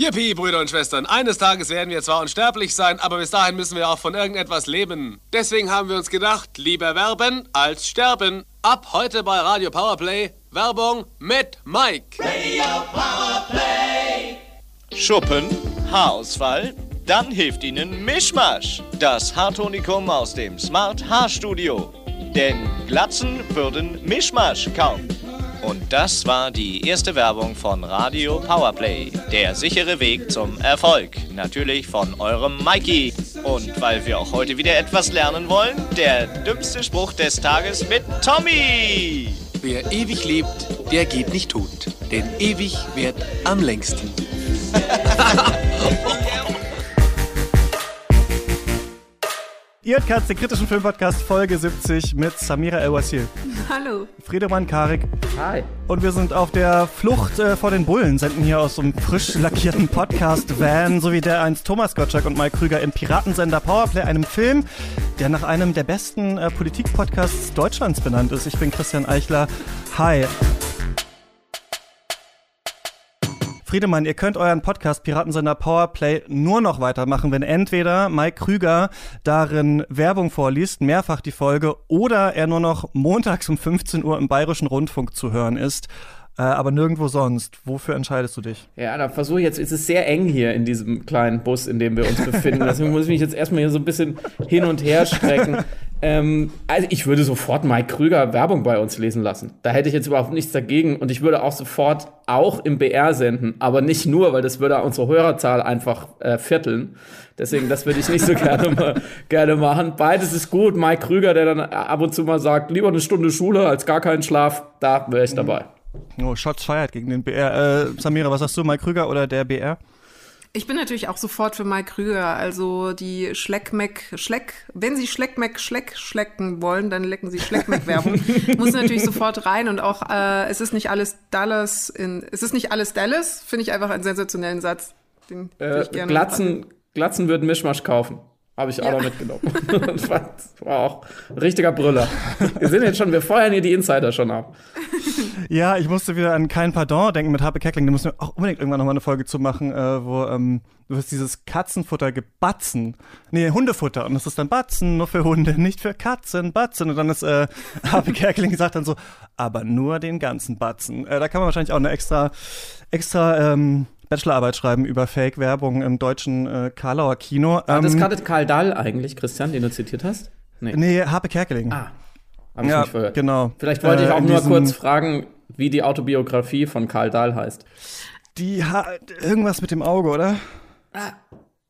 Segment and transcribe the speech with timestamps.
[0.00, 1.04] Yippie, Brüder und Schwestern.
[1.04, 4.66] Eines Tages werden wir zwar unsterblich sein, aber bis dahin müssen wir auch von irgendetwas
[4.66, 5.20] leben.
[5.30, 8.44] Deswegen haben wir uns gedacht, lieber werben als sterben.
[8.62, 12.18] Ab heute bei Radio Powerplay Werbung mit Mike.
[12.18, 14.38] Radio Powerplay.
[14.94, 15.44] Schuppen,
[15.92, 16.74] Haarausfall,
[17.04, 21.92] dann hilft Ihnen Mischmasch, das Haartonikum aus dem Smart Haarstudio.
[22.34, 25.06] Denn Glatzen würden Mischmasch kaum.
[25.62, 29.10] Und das war die erste Werbung von Radio Powerplay.
[29.30, 31.10] Der sichere Weg zum Erfolg.
[31.34, 33.12] Natürlich von eurem Mikey.
[33.42, 38.02] Und weil wir auch heute wieder etwas lernen wollen, der dümmste Spruch des Tages mit
[38.22, 39.34] Tommy.
[39.62, 41.86] Wer ewig lebt, der geht nicht tot.
[42.10, 44.12] Denn ewig wird am längsten.
[49.90, 53.26] Ihr hört Katz, den kritischen Filmpodcast Folge 70 mit Samira El-Wasil.
[53.68, 54.06] Hallo.
[54.22, 55.00] Friedemann Karik.
[55.36, 55.64] Hi.
[55.88, 58.94] Und wir sind auf der Flucht äh, vor den Bullen, senden hier aus so einem
[58.94, 64.02] frisch lackierten Podcast-Van, so wie der einst Thomas Gottschalk und Mike Krüger im Piratensender Powerplay,
[64.02, 64.64] einem Film,
[65.18, 68.46] der nach einem der besten äh, Politik-Podcasts Deutschlands benannt ist.
[68.46, 69.48] Ich bin Christian Eichler.
[69.98, 70.24] Hi.
[73.70, 78.90] Friedemann, ihr könnt euren Podcast Piratensender Powerplay nur noch weitermachen, wenn entweder Mike Krüger
[79.22, 84.26] darin Werbung vorliest, mehrfach die Folge, oder er nur noch montags um 15 Uhr im
[84.26, 85.86] Bayerischen Rundfunk zu hören ist.
[86.38, 87.58] Äh, aber nirgendwo sonst.
[87.64, 88.68] Wofür entscheidest du dich?
[88.76, 91.78] Ja, da versuche ich jetzt, es ist sehr eng hier in diesem kleinen Bus, in
[91.78, 92.60] dem wir uns befinden.
[92.66, 95.58] Deswegen muss ich mich jetzt erstmal hier so ein bisschen hin und her strecken.
[96.02, 99.52] Ähm, also ich würde sofort Mike Krüger Werbung bei uns lesen lassen.
[99.62, 103.12] Da hätte ich jetzt überhaupt nichts dagegen und ich würde auch sofort auch im BR
[103.12, 106.96] senden, aber nicht nur, weil das würde unsere Hörerzahl einfach äh, vierteln.
[107.38, 108.94] Deswegen, das würde ich nicht so gerne, mal,
[109.28, 109.94] gerne machen.
[109.96, 110.76] Beides ist gut.
[110.76, 114.00] Mike Krüger, der dann ab und zu mal sagt, lieber eine Stunde Schule als gar
[114.00, 115.64] keinen Schlaf, da wäre ich dabei.
[116.22, 117.92] Oh, Shots feiert gegen den BR.
[117.96, 119.78] Äh, Samira, was sagst du, Mike Krüger oder der BR?
[120.52, 122.26] Ich bin natürlich auch sofort für Mike Krüger.
[122.26, 128.20] Also die Schleckmeck, Schleck, wenn Sie Schleckmeck, Schleck schlecken wollen, dann lecken Sie Schleckmeck-Werbung.
[128.58, 132.52] Muss natürlich sofort rein und auch, äh, es ist nicht alles Dallas in, es ist
[132.52, 134.94] nicht alles Dallas, finde ich einfach einen sensationellen Satz.
[135.28, 138.18] Den äh, ich gerne Glatzen, Glatzen würden Mischmasch kaufen.
[138.60, 138.92] Habe ich auch ja.
[138.92, 139.40] noch mitgenommen.
[139.96, 142.06] das, war, auch ein richtiger Brüller.
[142.58, 144.54] Wir sind jetzt schon, wir feuern hier die Insider schon ab.
[145.48, 147.84] Ja, ich musste wieder an Kein Pardon denken mit Harpe Keckling.
[147.84, 150.96] Da müssen wir auch unbedingt irgendwann nochmal eine Folge zu machen, äh, wo ähm, du
[150.96, 152.96] hast dieses Katzenfutter gebatzen.
[153.32, 154.06] Nee, Hundefutter.
[154.06, 156.90] Und das ist dann Batzen, nur für Hunde, nicht für Katzen, Batzen.
[156.90, 157.48] Und dann ist äh,
[157.90, 158.94] Harpe Kerkeling sagt dann so,
[159.36, 161.04] aber nur den ganzen Batzen.
[161.08, 162.30] Äh, da kann man wahrscheinlich auch eine extra,
[162.92, 167.62] extra ähm, Bachelorarbeit schreiben über Fake-Werbung im deutschen äh, Karlauer Kino.
[167.68, 170.32] Ähm, das gerade Karl Dahl eigentlich, Christian, den du zitiert hast?
[170.60, 171.70] Nee, nee Harpe Kerkeling.
[171.72, 171.92] Ah,
[172.56, 173.14] hab ich ja, nicht verhört.
[173.14, 173.52] genau.
[173.58, 177.64] Vielleicht wollte ich auch äh, nur kurz fragen, wie die Autobiografie von Karl Dahl heißt.
[178.36, 180.34] Die hat irgendwas mit dem Auge, oder?
[180.92, 181.12] Ah,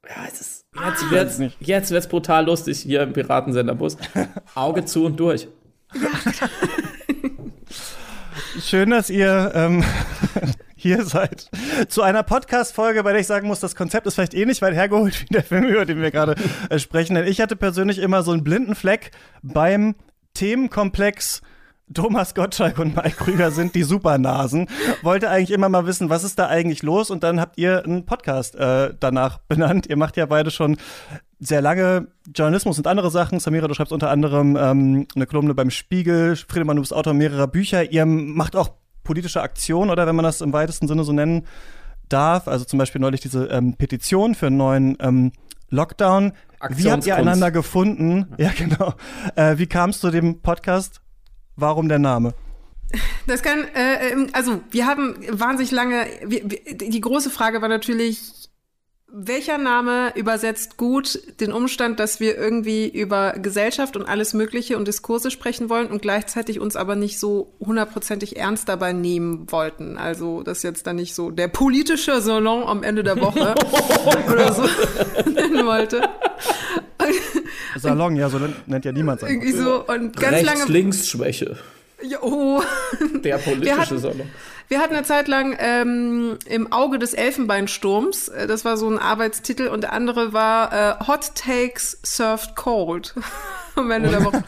[0.09, 1.59] ja, es ist, jetzt wird's, nicht.
[1.61, 3.99] jetzt wird's brutal lustig hier im Piratensenderbus.
[4.55, 5.47] Auge zu und durch.
[5.93, 6.09] Ja.
[8.63, 9.85] Schön, dass ihr ähm,
[10.81, 11.51] hier seid.
[11.89, 15.23] Zu einer Podcast-Folge, bei der ich sagen muss, das Konzept ist vielleicht ähnlich weit hergeholt
[15.23, 16.35] wie der Film, über den wir gerade
[16.69, 17.15] äh, sprechen.
[17.15, 19.11] Denn ich hatte persönlich immer so einen blinden Fleck
[19.43, 19.95] beim
[20.35, 21.43] Themenkomplex
[21.93, 24.69] Thomas Gottschalk und Mike Krüger sind die Supernasen.
[25.03, 27.11] Wollte eigentlich immer mal wissen, was ist da eigentlich los?
[27.11, 29.89] Und dann habt ihr einen Podcast äh, danach benannt.
[29.89, 30.77] Ihr macht ja beide schon
[31.41, 33.41] sehr lange Journalismus und andere Sachen.
[33.41, 36.37] Samira, du schreibst unter anderem ähm, eine Kolumne beim Spiegel.
[36.37, 37.91] Friedemann, du bist Autor mehrerer Bücher.
[37.91, 38.71] Ihr macht auch
[39.03, 41.47] politische Aktionen, oder wenn man das im weitesten Sinne so nennen
[42.09, 42.49] darf.
[42.49, 45.33] Also zum Beispiel neulich diese ähm, Petition für einen neuen ähm,
[45.71, 46.33] Lockdown.
[46.71, 48.27] Wie habt ihr einander gefunden?
[48.37, 48.95] Ja, genau.
[49.37, 51.01] Äh, wie kamst du zu dem Podcast?
[51.57, 52.35] Warum der Name?
[53.27, 58.40] Das kann, äh, ähm, also wir haben wahnsinnig lange, wir, die große Frage war natürlich,
[59.13, 64.87] welcher Name übersetzt gut den Umstand, dass wir irgendwie über Gesellschaft und alles Mögliche und
[64.87, 69.99] Diskurse sprechen wollen und gleichzeitig uns aber nicht so hundertprozentig ernst dabei nehmen wollten?
[69.99, 73.55] Also das jetzt dann nicht so der politische Salon am Ende der Woche
[74.33, 74.63] oder so
[75.31, 76.09] nennen wollte.
[77.77, 79.31] Salon, ja, so nennt ja niemand sein.
[79.31, 80.73] Irgendwie so und ganz Rechts, lange.
[80.73, 81.57] Links-Schwäche.
[82.03, 82.63] Ja, oh.
[83.25, 84.31] Der politische wir hatten, Salon.
[84.69, 88.29] Wir hatten eine Zeit lang ähm, im Auge des Elfenbeinsturms.
[88.29, 93.15] Äh, das war so ein Arbeitstitel und der andere war äh, Hot Takes Served Cold.
[93.75, 94.43] Am Ende der Woche.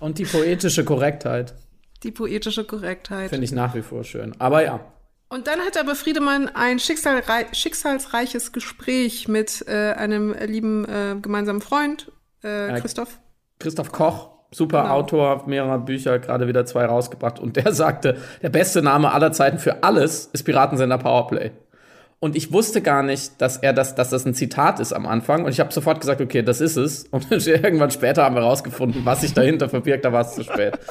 [0.00, 1.54] Und die poetische Korrektheit.
[2.02, 3.30] Die poetische Korrektheit.
[3.30, 4.34] Finde ich nach wie vor schön.
[4.38, 4.80] Aber ja.
[5.28, 11.60] Und dann hatte aber Friedemann ein schicksalrei schicksalsreiches Gespräch mit äh, einem lieben äh, gemeinsamen
[11.60, 12.12] Freund,
[12.42, 13.18] äh, Christoph.
[13.58, 14.94] Christoph Koch, super genau.
[14.94, 17.38] Autor mehrerer Bücher, gerade wieder zwei rausgebracht.
[17.38, 21.52] Und der sagte, der beste Name aller Zeiten für alles ist Piratensender Powerplay.
[22.18, 25.44] Und ich wusste gar nicht, dass er das, dass das ein Zitat ist am Anfang.
[25.44, 27.04] Und ich habe sofort gesagt, okay, das ist es.
[27.10, 30.04] Und irgendwann später haben wir rausgefunden, was sich dahinter verbirgt.
[30.04, 30.78] Da war es zu spät.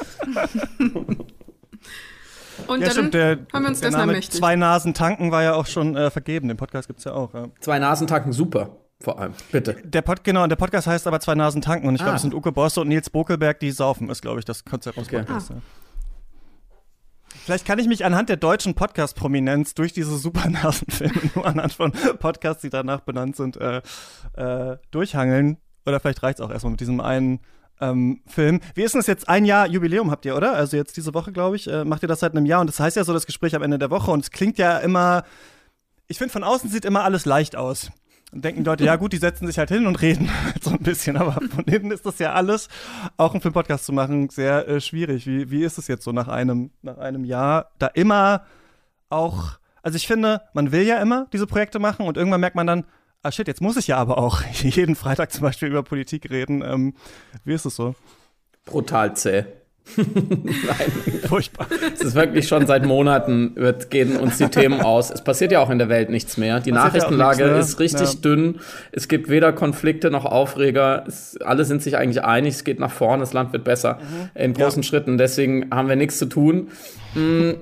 [2.66, 4.20] Und Ja, dann stimmt, der, haben wir uns der dessen Name.
[4.20, 6.48] Zwei Nasen tanken war ja auch schon äh, vergeben.
[6.48, 7.34] Den Podcast gibt's ja auch.
[7.34, 7.48] Ja.
[7.60, 8.70] Zwei Nasentanken, super.
[9.00, 9.34] Vor allem.
[9.52, 9.74] Bitte.
[9.84, 12.16] Der Pod, genau, der Podcast heißt aber Zwei Nasen tanken und ich glaube, Ah.
[12.16, 15.06] es sind Uke Bosse und Nils Bokelberg, die saufen, ist, glaube ich, das Konzept des
[15.06, 15.18] Okay.
[15.18, 15.50] Podcasts.
[15.50, 15.56] Ja.
[17.44, 22.62] Vielleicht kann ich mich anhand der deutschen Podcast-Prominenz durch diese Supernasenfilme nur anhand von Podcasts,
[22.62, 23.82] die danach benannt sind, äh,
[24.34, 25.58] äh, durchhangeln.
[25.84, 27.40] Oder vielleicht reicht's auch erstmal mit diesem einen
[27.80, 28.60] ähm, Film.
[28.74, 29.28] Wie ist denn das jetzt?
[29.28, 30.54] Ein Jahr Jubiläum habt ihr, oder?
[30.54, 32.80] Also jetzt diese Woche, glaube ich, äh, macht ihr das seit einem Jahr und das
[32.80, 35.22] heißt ja so das Gespräch am Ende der Woche und es klingt ja immer,
[36.08, 37.90] ich finde von außen sieht immer alles leicht aus.
[38.36, 40.80] Und denken Leute, ja gut, die setzen sich halt hin und reden halt so ein
[40.80, 42.68] bisschen, aber von hinten ist das ja alles,
[43.16, 45.26] auch einen Filmpodcast zu machen, sehr äh, schwierig.
[45.26, 48.44] Wie, wie ist es jetzt so nach einem, nach einem Jahr, da immer
[49.08, 52.66] auch, also ich finde, man will ja immer diese Projekte machen und irgendwann merkt man
[52.66, 52.84] dann,
[53.22, 56.60] ah shit, jetzt muss ich ja aber auch jeden Freitag zum Beispiel über Politik reden.
[56.60, 56.92] Ähm,
[57.42, 57.94] wie ist es so?
[58.66, 59.46] Brutal zäh.
[61.28, 61.66] Furchtbar.
[61.94, 65.10] Es ist wirklich schon seit Monaten wird, gehen uns die Themen aus.
[65.10, 66.60] Es passiert ja auch in der Welt nichts mehr.
[66.60, 67.60] Die Passiert ja Nachrichtenlage nichts, ne?
[67.60, 68.20] ist richtig Ja.
[68.20, 68.58] dünn.
[68.92, 71.04] Es gibt weder Konflikte noch Aufreger.
[71.06, 72.54] Es, alle sind sich eigentlich einig.
[72.54, 73.20] Es geht nach vorne.
[73.20, 73.98] Das Land wird besser
[74.34, 75.18] in großen Schritten.
[75.18, 76.68] Deswegen haben wir nichts zu tun.
[77.14, 77.52] Mm,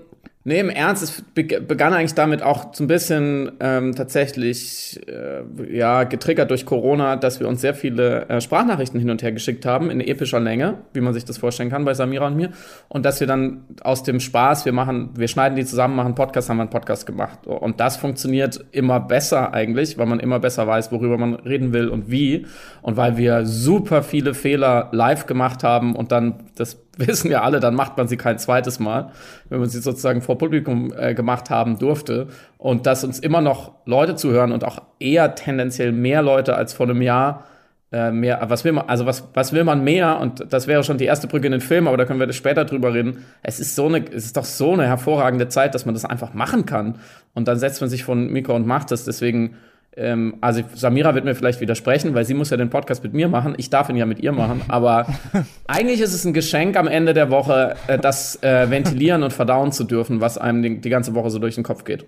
[0.46, 5.43] Nee, im Ernst, es beg- begann eigentlich damit auch so ein bisschen ähm, tatsächlich äh,
[5.75, 9.64] ja getriggert durch Corona, dass wir uns sehr viele äh, Sprachnachrichten hin und her geschickt
[9.64, 12.50] haben in epischer Länge, wie man sich das vorstellen kann bei Samira und mir,
[12.88, 16.50] und dass wir dann aus dem Spaß, wir machen, wir schneiden die zusammen, machen Podcast,
[16.50, 17.46] haben wir einen Podcast gemacht.
[17.46, 21.88] Und das funktioniert immer besser eigentlich, weil man immer besser weiß, worüber man reden will
[21.88, 22.44] und wie.
[22.82, 27.61] Und weil wir super viele Fehler live gemacht haben und dann das wissen ja alle,
[27.61, 29.11] dann macht man sie kein zweites Mal,
[29.49, 32.29] wenn man sie sozusagen vor Publikum äh, gemacht haben durfte.
[32.58, 36.88] Und dass uns immer noch Leute zuhören und auch eher tendenziell mehr Leute als vor
[36.88, 37.44] einem Jahr.
[37.93, 40.19] Äh, mehr, was will man, also was, was will man mehr?
[40.19, 42.64] Und das wäre schon die erste Brücke in den Film, aber da können wir später
[42.64, 43.25] drüber reden.
[43.43, 46.35] Es ist so eine, es ist doch so eine hervorragende Zeit, dass man das einfach
[46.35, 46.96] machen kann.
[47.35, 49.05] Und dann setzt man sich vor ein Mikro und macht das.
[49.05, 49.56] Deswegen,
[49.96, 53.29] ähm, also Samira wird mir vielleicht widersprechen, weil sie muss ja den Podcast mit mir
[53.29, 53.55] machen.
[53.58, 54.62] Ich darf ihn ja mit ihr machen.
[54.69, 55.06] Aber
[55.67, 59.73] eigentlich ist es ein Geschenk am Ende der Woche, äh, das äh, ventilieren und verdauen
[59.73, 62.06] zu dürfen, was einem die, die ganze Woche so durch den Kopf geht.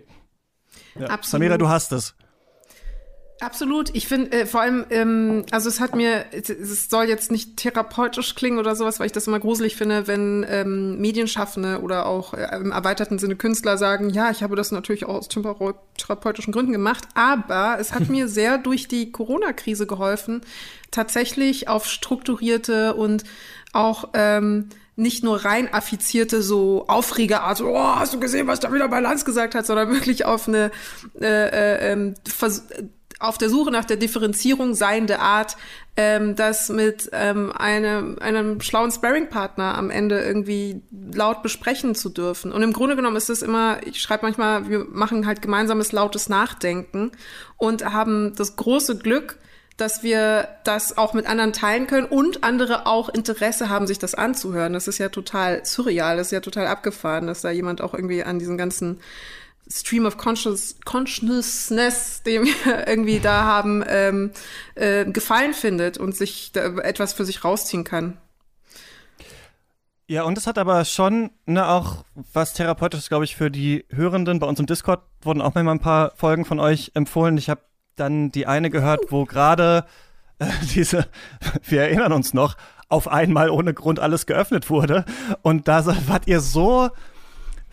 [0.99, 1.07] Ja.
[1.09, 1.43] Absolut.
[1.43, 2.15] Samira, du hast es.
[3.39, 3.95] Absolut.
[3.95, 7.59] Ich finde äh, vor allem, ähm, also es hat mir, es, es soll jetzt nicht
[7.59, 12.33] therapeutisch klingen oder sowas, weil ich das immer gruselig finde, wenn ähm, Medienschaffende oder auch
[12.33, 16.51] äh, im erweiterten Sinne Künstler sagen, ja, ich habe das natürlich auch aus thera- therapeutischen
[16.53, 20.41] Gründen gemacht, aber es hat mir sehr durch die Corona-Krise geholfen,
[20.91, 23.25] tatsächlich auf strukturierte und
[23.75, 28.73] auch ähm, nicht nur rein affizierte, so Aufregerart, so, oh, hast du gesehen, was da
[28.73, 30.71] wieder bei Lanz gesagt hat, sondern wirklich auf eine
[31.21, 32.65] äh, äh, ähm, Vers
[33.19, 35.57] auf der Suche nach der Differenzierung seiende Art,
[35.97, 40.83] ähm, das mit ähm, einem, einem schlauen Sparring-Partner am Ende irgendwie
[41.13, 42.53] laut besprechen zu dürfen.
[42.53, 46.29] Und im Grunde genommen ist es immer, ich schreibe manchmal, wir machen halt gemeinsames lautes
[46.29, 47.13] Nachdenken
[47.57, 49.39] und haben das große Glück,
[49.79, 54.15] dass wir das auch mit anderen teilen können und andere auch Interesse haben, sich das
[54.15, 54.73] anzuhören.
[54.73, 58.25] Das ist ja total surreal, das ist ja total abgefahren, dass da jemand auch irgendwie
[58.25, 59.01] an diesen ganzen
[59.69, 62.55] Stream of Conscious, Consciousness, den wir
[62.87, 64.31] irgendwie da haben, ähm,
[64.75, 68.19] äh, Gefallen findet und sich etwas für sich rausziehen kann.
[70.09, 74.39] Ja, und es hat aber schon ne, auch was Therapeutisches, glaube ich, für die Hörenden.
[74.39, 77.37] Bei uns im Discord wurden auch mal ein paar Folgen von euch empfohlen.
[77.39, 77.63] Ich habe
[77.97, 79.85] dann die eine gehört, wo gerade
[80.39, 81.09] äh, diese,
[81.65, 82.57] wir erinnern uns noch,
[82.89, 85.05] auf einmal ohne Grund alles geöffnet wurde.
[85.43, 86.91] Und da wart ihr so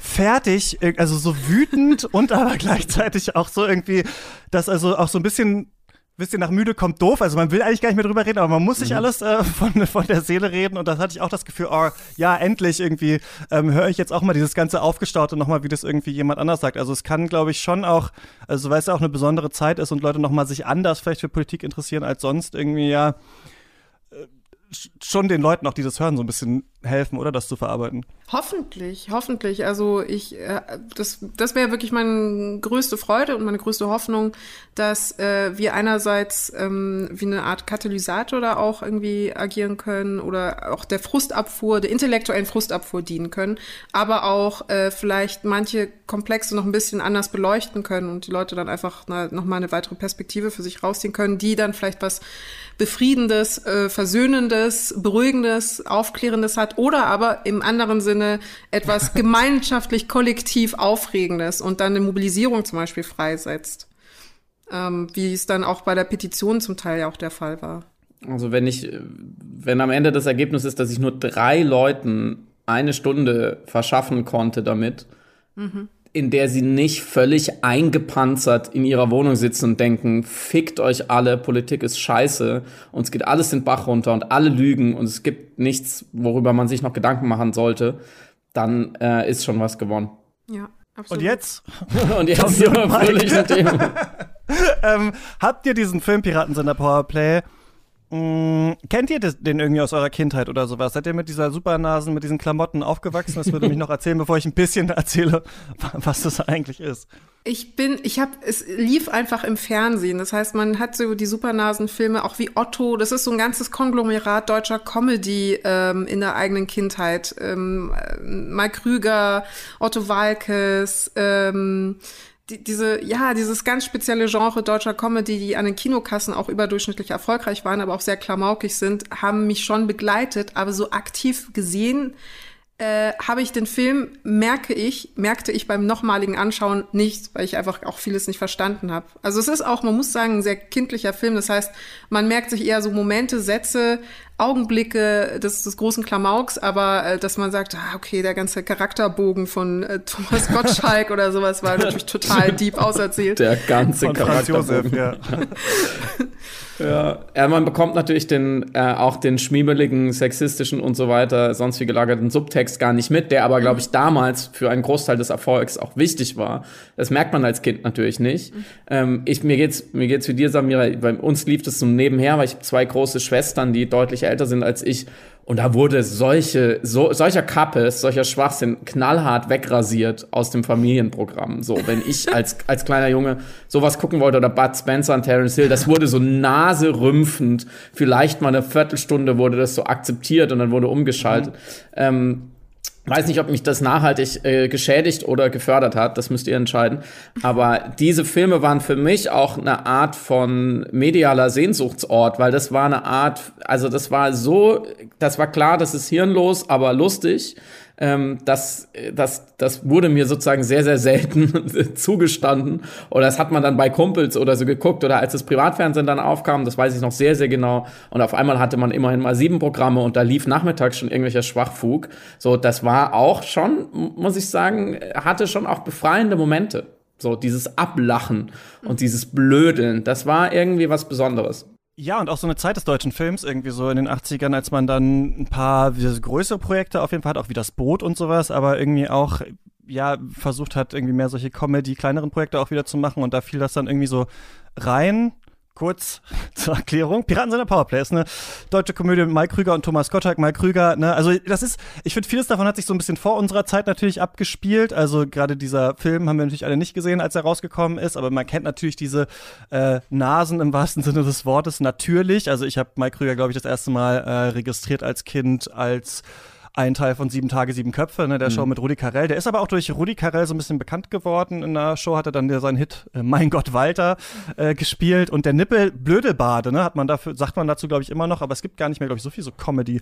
[0.04, 4.04] fertig, äh, also so wütend und aber gleichzeitig auch so irgendwie,
[4.52, 5.72] dass also auch so ein bisschen
[6.16, 7.24] wisst ihr, nach müde kommt doof.
[7.24, 9.44] Also man will eigentlich gar nicht mehr drüber reden, aber man muss sich alles äh,
[9.44, 10.78] von, von der Seele reden.
[10.78, 13.20] Und das hatte ich auch das Gefühl, oh, ja, endlich irgendwie
[13.50, 16.62] ähm, höre ich jetzt auch mal dieses ganze Aufgestaute nochmal, wie das irgendwie jemand anders
[16.62, 16.78] sagt.
[16.78, 18.12] Also es kann, glaube ich, schon auch,
[18.48, 21.22] also weil es ja auch eine besondere Zeit ist und Leute nochmal sich anders vielleicht
[21.22, 23.16] für Politik interessieren als sonst, irgendwie ja
[24.12, 24.28] äh,
[24.72, 27.56] sch- schon den Leuten auch, die das hören, so ein bisschen helfen, oder das zu
[27.56, 28.06] verarbeiten.
[28.32, 29.66] Hoffentlich, hoffentlich.
[29.66, 30.62] Also ich, äh,
[30.96, 34.34] das, das wäre wirklich meine größte Freude und meine größte Hoffnung,
[34.76, 40.74] dass äh, wir einerseits ähm, wie eine Art Katalysator da auch irgendwie agieren können oder
[40.74, 43.60] auch der Frustabfuhr, der intellektuellen Frustabfuhr dienen können,
[43.92, 48.56] aber auch äh, vielleicht manche Komplexe noch ein bisschen anders beleuchten können und die Leute
[48.56, 52.02] dann einfach na, noch mal eine weitere Perspektive für sich rausziehen können, die dann vielleicht
[52.02, 52.22] was
[52.78, 58.40] Befriedendes, äh, Versöhnendes, Beruhigendes, Aufklärendes hat hat oder aber im anderen Sinne
[58.72, 63.88] etwas gemeinschaftlich kollektiv Aufregendes und dann eine Mobilisierung zum Beispiel freisetzt.
[64.72, 67.84] Ähm, wie es dann auch bei der Petition zum Teil ja auch der Fall war.
[68.28, 68.90] Also wenn ich,
[69.60, 74.64] wenn am Ende das Ergebnis ist, dass ich nur drei Leuten eine Stunde verschaffen konnte
[74.64, 75.06] damit,
[75.56, 75.90] mhm.
[76.14, 81.38] In der sie nicht völlig eingepanzert in ihrer Wohnung sitzen und denken, fickt euch alle,
[81.38, 85.58] Politik ist scheiße, uns geht alles den Bach runter und alle lügen und es gibt
[85.58, 88.00] nichts, worüber man sich noch Gedanken machen sollte,
[88.54, 90.12] dann äh, ist schon was gewonnen.
[90.50, 90.70] Ja.
[90.96, 91.24] Absolut.
[91.24, 91.64] Und jetzt?
[92.20, 93.80] und jetzt sind wir fröhliche Themen.
[94.84, 97.42] ähm, habt ihr diesen Film Piratensender Powerplay
[98.14, 100.94] Mm, kennt ihr den irgendwie aus eurer Kindheit oder sowas?
[100.94, 103.34] Seid ihr mit dieser Supernasen, mit diesen Klamotten aufgewachsen?
[103.38, 105.42] Das würde mich noch erzählen, bevor ich ein bisschen erzähle,
[105.94, 107.08] was das eigentlich ist.
[107.44, 110.20] Ich bin, ich habe, es lief einfach im Fernsehen.
[110.20, 112.98] Das heißt, man hat so die Supernasen-Filme, auch wie Otto.
[112.98, 117.34] Das ist so ein ganzes Konglomerat deutscher Comedy ähm, in der eigenen Kindheit.
[117.42, 117.92] Ähm,
[118.22, 119.44] Mike Krüger,
[119.80, 121.96] Otto Walkes, ähm,
[122.50, 127.12] die, diese, ja, dieses ganz spezielle Genre deutscher Comedy, die an den Kinokassen auch überdurchschnittlich
[127.12, 132.16] erfolgreich waren, aber auch sehr klamaukig sind, haben mich schon begleitet, aber so aktiv gesehen
[132.80, 137.56] äh, habe ich den Film, merke ich, merkte ich beim nochmaligen Anschauen nicht, weil ich
[137.56, 139.06] einfach auch vieles nicht verstanden habe.
[139.22, 141.36] Also es ist auch, man muss sagen, ein sehr kindlicher Film.
[141.36, 141.72] Das heißt,
[142.10, 144.00] man merkt sich eher so Momente, Sätze,
[144.38, 149.46] Augenblicke des, des großen Klamauks, aber äh, dass man sagt, ah, okay, der ganze Charakterbogen
[149.48, 153.40] von äh, Thomas Gottschalk oder sowas war natürlich total deep auserzählt.
[153.40, 154.92] Der ganze Charakterbogen.
[154.92, 155.18] Josef, ja.
[156.80, 161.80] Ja, ja, man bekommt natürlich den, äh, auch den schmiemeligen, sexistischen und so weiter, sonst
[161.80, 165.30] wie gelagerten Subtext gar nicht mit, der aber, glaube ich, damals für einen Großteil des
[165.30, 166.66] Erfolgs auch wichtig war.
[166.96, 168.56] Das merkt man als Kind natürlich nicht.
[168.56, 168.66] Mhm.
[168.90, 172.38] Ähm, ich, mir geht's, mir geht's wie dir, Samira, bei uns lief das so nebenher,
[172.38, 175.08] weil ich habe zwei große Schwestern, die deutlich älter sind als ich
[175.46, 181.64] und da wurde solche, so, solcher Kappes, solcher Schwachsinn knallhart wegrasiert aus dem Familienprogramm.
[181.64, 183.38] So, wenn ich als, als kleiner Junge
[183.68, 187.68] sowas gucken wollte oder Bud Spencer und Terence Hill, das wurde so naserümpfend.
[187.92, 191.54] Vielleicht mal eine Viertelstunde wurde das so akzeptiert und dann wurde umgeschaltet.
[191.54, 191.60] Mhm.
[191.98, 192.42] Ähm,
[193.06, 197.00] Weiß nicht, ob mich das nachhaltig äh, geschädigt oder gefördert hat, das müsst ihr entscheiden.
[197.42, 202.86] Aber diese Filme waren für mich auch eine Art von medialer Sehnsuchtsort, weil das war
[202.86, 204.88] eine Art, also das war so,
[205.20, 207.58] das war klar, das ist hirnlos, aber lustig
[207.98, 212.82] ähm, das, das, das wurde mir sozusagen sehr, sehr selten zugestanden.
[213.10, 215.04] Oder das hat man dann bei Kumpels oder so geguckt.
[215.04, 217.86] Oder als das Privatfernsehen dann aufkam, das weiß ich noch sehr, sehr genau.
[218.10, 221.44] Und auf einmal hatte man immerhin mal sieben Programme und da lief nachmittags schon irgendwelcher
[221.44, 222.10] Schwachfug.
[222.40, 226.88] So, das war auch schon, muss ich sagen, hatte schon auch befreiende Momente.
[227.20, 228.52] So, dieses Ablachen
[228.84, 231.73] und dieses Blödeln, das war irgendwie was Besonderes.
[231.96, 234.72] Ja, und auch so eine Zeit des deutschen Films irgendwie so in den 80ern, als
[234.72, 238.18] man dann ein paar größere Projekte auf jeden Fall hat, auch wie das Boot und
[238.18, 239.42] sowas, aber irgendwie auch
[239.86, 243.42] ja versucht hat, irgendwie mehr solche Comedy, kleineren Projekte auch wieder zu machen und da
[243.42, 244.26] fiel das dann irgendwie so
[244.76, 245.34] rein
[245.76, 246.22] kurz
[246.56, 247.24] zur Erklärung.
[247.24, 248.26] Piraten sind der Powerplay ist eine
[248.70, 250.38] deutsche Komödie mit Mike Krüger und Thomas Gottschalk.
[250.38, 253.18] Mike Krüger, ne, also das ist, ich finde, vieles davon hat sich so ein bisschen
[253.18, 254.94] vor unserer Zeit natürlich abgespielt.
[254.94, 258.32] Also gerade dieser Film haben wir natürlich alle nicht gesehen, als er rausgekommen ist, aber
[258.32, 259.28] man kennt natürlich diese
[259.70, 262.50] äh, Nasen im wahrsten Sinne des Wortes natürlich.
[262.50, 266.24] Also ich habe Mike Krüger, glaube ich, das erste Mal äh, registriert als Kind, als
[266.76, 268.54] ein Teil von Sieben Tage, Sieben Köpfe, ne, der mhm.
[268.54, 269.28] Show mit Rudi Carell.
[269.28, 271.62] Der ist aber auch durch Rudi Carell so ein bisschen bekannt geworden.
[271.62, 274.18] In der Show hat er dann seinen Hit äh, Mein Gott Walter
[274.58, 278.10] äh, gespielt und der Nippel Blödelbade, ne, hat man dafür, sagt man dazu, glaube ich,
[278.10, 280.02] immer noch, aber es gibt gar nicht mehr, glaube ich, so viel so Comedy.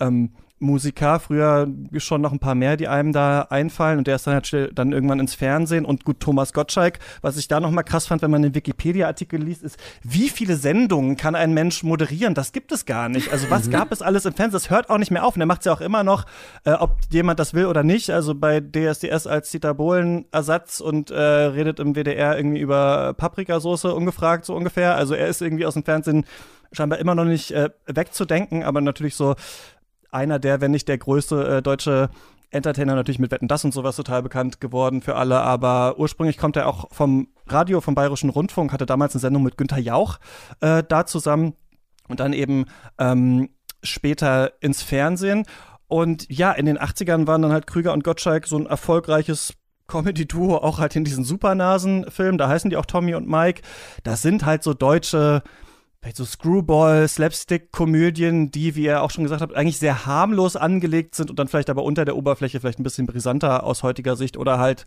[0.00, 4.26] Ähm, Musiker, früher schon noch ein paar mehr, die einem da einfallen und der ist
[4.26, 8.06] dann halt dann irgendwann ins Fernsehen und gut, Thomas Gottschalk, was ich da nochmal krass
[8.06, 12.34] fand, wenn man den Wikipedia-Artikel liest, ist, wie viele Sendungen kann ein Mensch moderieren?
[12.34, 13.32] Das gibt es gar nicht.
[13.32, 13.72] Also was mhm.
[13.72, 14.60] gab es alles im Fernsehen?
[14.60, 16.24] Das hört auch nicht mehr auf und er macht es ja auch immer noch,
[16.64, 18.10] äh, ob jemand das will oder nicht.
[18.10, 23.84] Also bei DSDS als Dieter Bohlen Ersatz und äh, redet im WDR irgendwie über Paprikasauce
[23.86, 24.96] ungefragt, so ungefähr.
[24.96, 26.24] Also er ist irgendwie aus dem Fernsehen
[26.72, 29.34] scheinbar immer noch nicht äh, wegzudenken, aber natürlich so
[30.10, 32.10] einer der, wenn nicht der größte äh, deutsche
[32.50, 36.56] Entertainer natürlich mit Wetten das und sowas total bekannt geworden für alle, aber ursprünglich kommt
[36.56, 40.18] er auch vom Radio, vom Bayerischen Rundfunk, hatte damals eine Sendung mit Günter Jauch
[40.60, 41.54] äh, da zusammen
[42.08, 42.64] und dann eben
[42.98, 43.50] ähm,
[43.82, 45.44] später ins Fernsehen.
[45.88, 49.54] Und ja, in den 80ern waren dann halt Krüger und Gottschalk so ein erfolgreiches
[49.86, 53.62] Comedy-Duo, auch halt in diesen Supernasen-Filmen, da heißen die auch Tommy und Mike.
[54.04, 55.42] Das sind halt so deutsche
[56.16, 61.30] so Screwball, Slapstick-Komödien, die, wie er auch schon gesagt hat, eigentlich sehr harmlos angelegt sind
[61.30, 64.58] und dann vielleicht aber unter der Oberfläche vielleicht ein bisschen brisanter aus heutiger Sicht oder
[64.58, 64.86] halt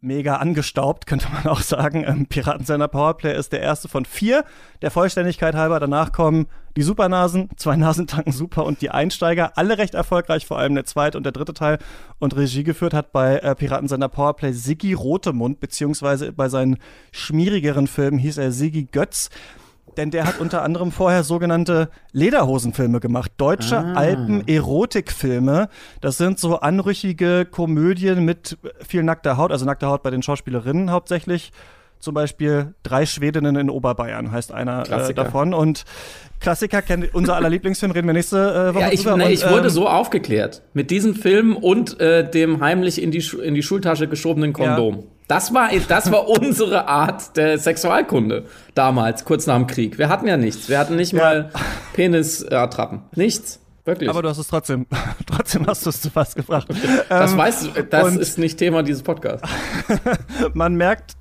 [0.00, 2.04] mega angestaubt, könnte man auch sagen.
[2.06, 4.44] Ähm, Piratensender Powerplay ist der erste von vier.
[4.82, 5.80] Der Vollständigkeit halber.
[5.80, 6.46] Danach kommen
[6.76, 9.52] die Supernasen, zwei Nasentanken Super und die Einsteiger.
[9.56, 11.78] Alle recht erfolgreich, vor allem der zweite und der dritte Teil.
[12.18, 16.78] Und Regie geführt hat bei äh, Piratensender Powerplay Siggi Rotemund, beziehungsweise bei seinen
[17.10, 19.30] schmierigeren Filmen hieß er Siggi Götz
[19.96, 23.94] denn der hat unter anderem vorher sogenannte Lederhosenfilme gemacht, deutsche Ah.
[23.94, 25.68] Alpen-Erotikfilme.
[26.00, 30.90] Das sind so anrüchige Komödien mit viel nackter Haut, also nackter Haut bei den Schauspielerinnen
[30.90, 31.52] hauptsächlich.
[32.00, 35.52] Zum Beispiel Drei Schwedinnen in Oberbayern heißt einer äh, davon.
[35.52, 35.84] Und
[36.38, 38.36] Klassiker kennt unser aller Lieblingsfilm, reden wir nächste
[38.70, 39.16] äh, Woche Ja, ich, drüber.
[39.16, 40.62] ne, Und, ich wurde ähm, so aufgeklärt.
[40.74, 45.04] Mit diesem Film und äh, dem heimlich in die, in die Schultasche geschobenen Kondom.
[45.28, 49.98] Das war, das war unsere Art der Sexualkunde damals, kurz nach dem Krieg.
[49.98, 50.70] Wir hatten ja nichts.
[50.70, 51.50] Wir hatten nicht mal
[51.92, 53.02] Penis-Attrappen.
[53.14, 53.60] Nichts.
[53.84, 54.08] Wirklich.
[54.08, 54.86] Aber du hast es trotzdem,
[55.26, 56.68] trotzdem hast du es zu was gebracht.
[57.08, 59.46] das Ähm, weißt du, das ist nicht Thema dieses Podcasts.
[60.54, 61.12] man merkt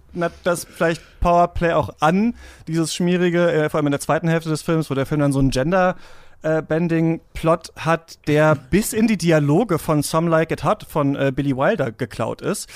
[0.44, 2.34] das vielleicht Powerplay auch an,
[2.68, 5.34] dieses schmierige, äh, vor allem in der zweiten Hälfte des Films, wo der Film dann
[5.34, 5.96] so einen Gender
[6.42, 11.16] äh, Bending Plot hat, der bis in die Dialoge von Some Like It Hot von
[11.16, 12.70] äh, Billy Wilder geklaut ist.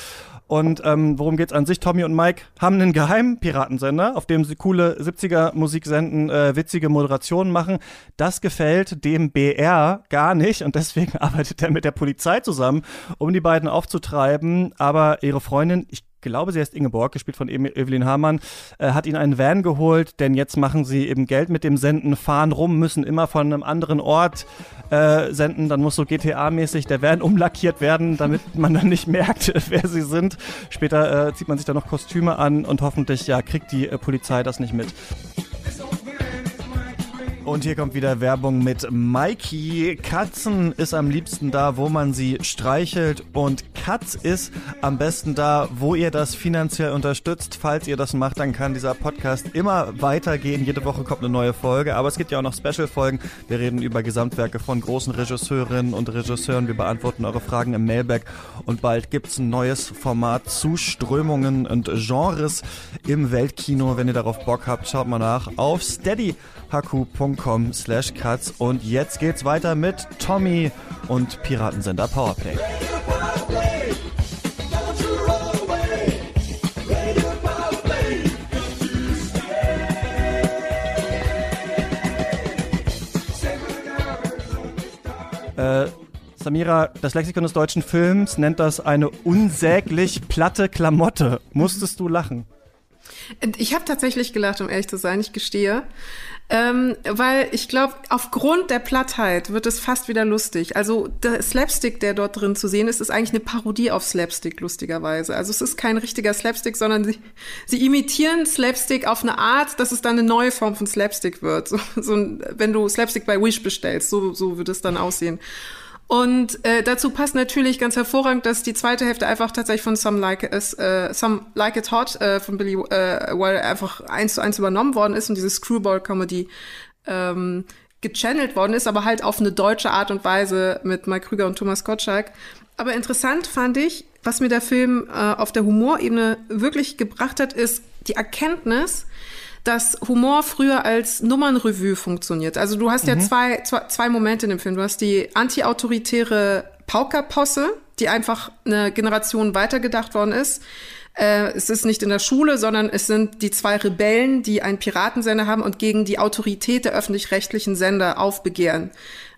[0.51, 1.79] Und ähm, worum geht's an sich?
[1.79, 6.58] Tommy und Mike haben einen geheimen Piratensender, auf dem sie coole 70er Musik senden, äh,
[6.58, 7.77] witzige Moderationen machen.
[8.17, 12.81] Das gefällt dem BR gar nicht und deswegen arbeitet er mit der Polizei zusammen,
[13.17, 14.74] um die beiden aufzutreiben.
[14.77, 18.39] Aber ihre Freundin, ich glaube, sie heißt Ingeborg, gespielt von Evelyn Hamann,
[18.77, 22.15] äh, hat ihnen einen Van geholt, denn jetzt machen sie eben Geld mit dem Senden,
[22.15, 24.45] fahren rum, müssen immer von einem anderen Ort
[24.89, 25.69] äh, senden.
[25.69, 30.01] Dann muss so GTA-mäßig der Van umlackiert werden, damit man dann nicht merkt, wer sie
[30.01, 30.37] sind.
[30.69, 33.97] Später äh, zieht man sich dann noch Kostüme an und hoffentlich ja kriegt die äh,
[33.97, 34.93] Polizei das nicht mit.
[37.43, 39.95] Und hier kommt wieder Werbung mit Mikey.
[39.95, 43.24] Katzen ist am liebsten da, wo man sie streichelt.
[43.33, 47.57] Und Katz ist am besten da, wo ihr das finanziell unterstützt.
[47.60, 50.63] Falls ihr das macht, dann kann dieser Podcast immer weitergehen.
[50.63, 51.95] Jede Woche kommt eine neue Folge.
[51.95, 53.19] Aber es gibt ja auch noch Special-Folgen.
[53.48, 56.67] Wir reden über Gesamtwerke von großen Regisseurinnen und Regisseuren.
[56.67, 58.25] Wir beantworten eure Fragen im Mailback.
[58.65, 62.62] Und bald gibt's ein neues Format zu Strömungen und Genres
[63.07, 63.98] im Weltkino.
[63.98, 67.30] Wenn ihr darauf Bock habt, schaut mal nach auf steadyhaku.com
[67.73, 68.53] slash cuts.
[68.57, 70.72] Und jetzt geht's weiter mit Tommy
[71.07, 72.57] und Piratensender Powerplay.
[85.57, 85.87] Äh,
[86.37, 91.39] Samira, das Lexikon des deutschen Films nennt das eine unsäglich platte Klamotte.
[91.53, 92.46] Musstest du lachen?
[93.57, 95.84] Ich habe tatsächlich gelacht, um ehrlich zu sein, ich gestehe.
[96.53, 100.75] Ähm, weil ich glaube, aufgrund der Plattheit wird es fast wieder lustig.
[100.75, 104.60] Also der Slapstick, der dort drin zu sehen ist, ist eigentlich eine Parodie auf Slapstick,
[104.60, 105.34] lustigerweise.
[105.34, 107.20] Also es ist kein richtiger Slapstick, sondern sie,
[107.68, 111.70] sie imitieren Slapstick auf eine Art, dass es dann eine neue Form von Slapstick wird.
[111.70, 115.40] So, so ein, wenn du Slapstick bei Wish bestellst, so, so wird es dann aussehen.
[116.11, 120.19] Und äh, dazu passt natürlich ganz hervorragend, dass die zweite Hälfte einfach tatsächlich von Some
[120.19, 124.41] Like It, äh, Some like It Hot äh, von Billy äh, Wilder einfach eins zu
[124.41, 126.50] eins übernommen worden ist und diese Screwball-Comedy
[127.07, 127.63] ähm,
[128.01, 131.57] gechannelt worden ist, aber halt auf eine deutsche Art und Weise mit Mike Krüger und
[131.57, 132.33] Thomas Gottschalk.
[132.75, 137.53] Aber interessant fand ich, was mir der Film äh, auf der Humorebene wirklich gebracht hat,
[137.53, 139.05] ist die Erkenntnis,
[139.63, 142.57] dass Humor früher als Nummernrevue funktioniert.
[142.57, 144.75] Also du hast ja zwei, zwei, zwei Momente in dem Film.
[144.75, 147.69] Du hast die antiautoritäre Paukerposse,
[148.00, 150.63] die einfach eine Generation weitergedacht worden ist.
[151.13, 154.79] Äh, es ist nicht in der Schule, sondern es sind die zwei Rebellen, die einen
[154.79, 158.91] Piratensender haben und gegen die Autorität der öffentlich-rechtlichen Sender aufbegehren.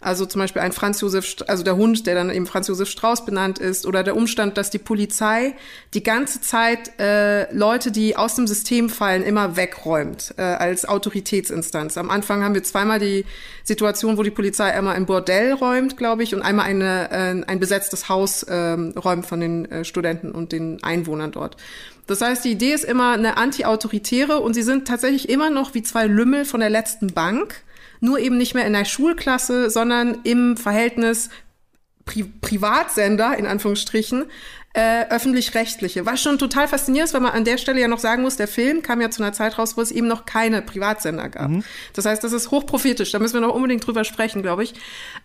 [0.03, 3.25] Also zum Beispiel ein Franz Josef, also der Hund, der dann eben Franz Josef Strauß
[3.25, 5.55] benannt ist, oder der Umstand, dass die Polizei
[5.93, 11.97] die ganze Zeit äh, Leute, die aus dem System fallen, immer wegräumt äh, als Autoritätsinstanz.
[11.97, 13.25] Am Anfang haben wir zweimal die
[13.63, 17.59] Situation, wo die Polizei einmal ein Bordell räumt, glaube ich, und einmal eine, äh, ein
[17.59, 21.57] besetztes Haus ähm, räumt von den äh, Studenten und den Einwohnern dort.
[22.07, 25.83] Das heißt, die Idee ist immer eine anti-autoritäre und sie sind tatsächlich immer noch wie
[25.83, 27.63] zwei Lümmel von der letzten Bank,
[28.03, 31.29] nur eben nicht mehr in der Schulklasse, sondern im Verhältnis
[32.05, 34.25] Pri Privatsender, in Anführungsstrichen,
[34.73, 36.05] äh, öffentlich-rechtliche.
[36.05, 38.49] Was schon total faszinierend ist, weil man an der Stelle ja noch sagen muss, der
[38.49, 41.51] Film kam ja zu einer Zeit raus, wo es eben noch keine Privatsender gab.
[41.93, 43.11] Das heißt, das ist hochprophetisch.
[43.11, 44.73] Da müssen wir noch unbedingt drüber sprechen, glaube ich.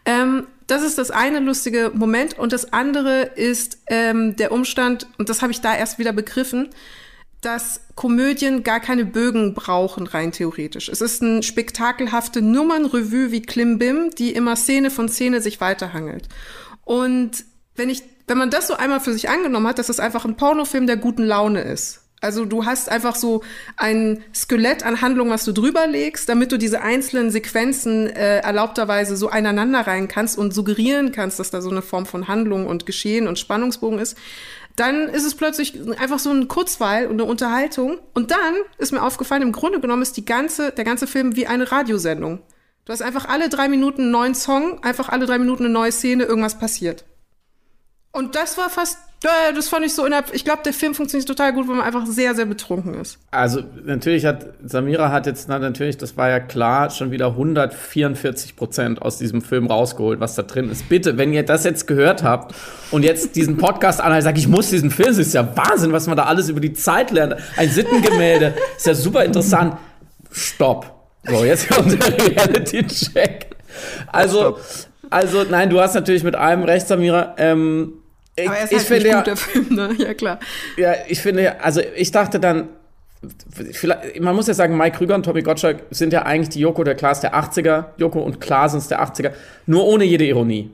[0.04, 2.38] Ähm, das ist das eine lustige Moment.
[2.38, 6.68] Und das andere ist ähm, der Umstand, und das habe ich da erst wieder begriffen,
[7.40, 10.88] dass Komödien gar keine Bögen brauchen, rein theoretisch.
[10.88, 16.28] Es ist eine spektakelhafte Nummernrevue wie Klimbim, die immer Szene von Szene sich weiterhangelt.
[16.84, 17.44] Und
[17.76, 20.36] wenn ich wenn man das so einmal für sich angenommen hat, dass das einfach ein
[20.36, 22.02] Pornofilm der guten Laune ist.
[22.20, 23.42] Also du hast einfach so
[23.76, 29.16] ein Skelett an Handlungen, was du drüber legst, damit du diese einzelnen Sequenzen äh, erlaubterweise
[29.16, 32.86] so einander rein kannst und suggerieren kannst, dass da so eine Form von Handlung und
[32.86, 34.18] Geschehen und Spannungsbogen ist.
[34.78, 37.98] Dann ist es plötzlich einfach so ein Kurzweil und eine Unterhaltung.
[38.14, 41.48] Und dann ist mir aufgefallen, im Grunde genommen ist die ganze, der ganze Film wie
[41.48, 42.42] eine Radiosendung.
[42.84, 45.90] Du hast einfach alle drei Minuten einen neuen Song, einfach alle drei Minuten eine neue
[45.90, 47.04] Szene, irgendwas passiert.
[48.18, 51.52] Und das war fast, das fand ich so innerhalb, ich glaube, der Film funktioniert total
[51.52, 53.20] gut, wenn man einfach sehr, sehr betrunken ist.
[53.30, 58.56] Also natürlich hat, Samira hat jetzt na, natürlich, das war ja klar, schon wieder 144
[58.56, 60.88] Prozent aus diesem Film rausgeholt, was da drin ist.
[60.88, 62.56] Bitte, wenn ihr das jetzt gehört habt
[62.90, 66.08] und jetzt diesen Podcast anhört, sagt, ich muss diesen Film, das ist ja Wahnsinn, was
[66.08, 67.36] man da alles über die Zeit lernt.
[67.56, 69.76] Ein Sittengemälde, ist ja super interessant.
[70.32, 70.92] Stopp.
[71.22, 73.46] So, jetzt kommt der Reality-Check.
[74.08, 74.58] Also,
[75.08, 77.36] also, nein, du hast natürlich mit allem recht, Samira.
[77.38, 77.92] Ähm,
[78.46, 79.94] Aber er ist ich halt finde gut, der Film, ne?
[79.98, 80.38] Ja, klar.
[80.76, 82.68] ja, ich finde, also ich dachte dann,
[83.50, 86.84] vielleicht, man muss ja sagen, Mike Krüger und Tommy Gottschalk sind ja eigentlich die Joko
[86.84, 89.32] der Klaas der 80er, Joko und Klaasens der 80er,
[89.66, 90.70] nur ohne jede Ironie.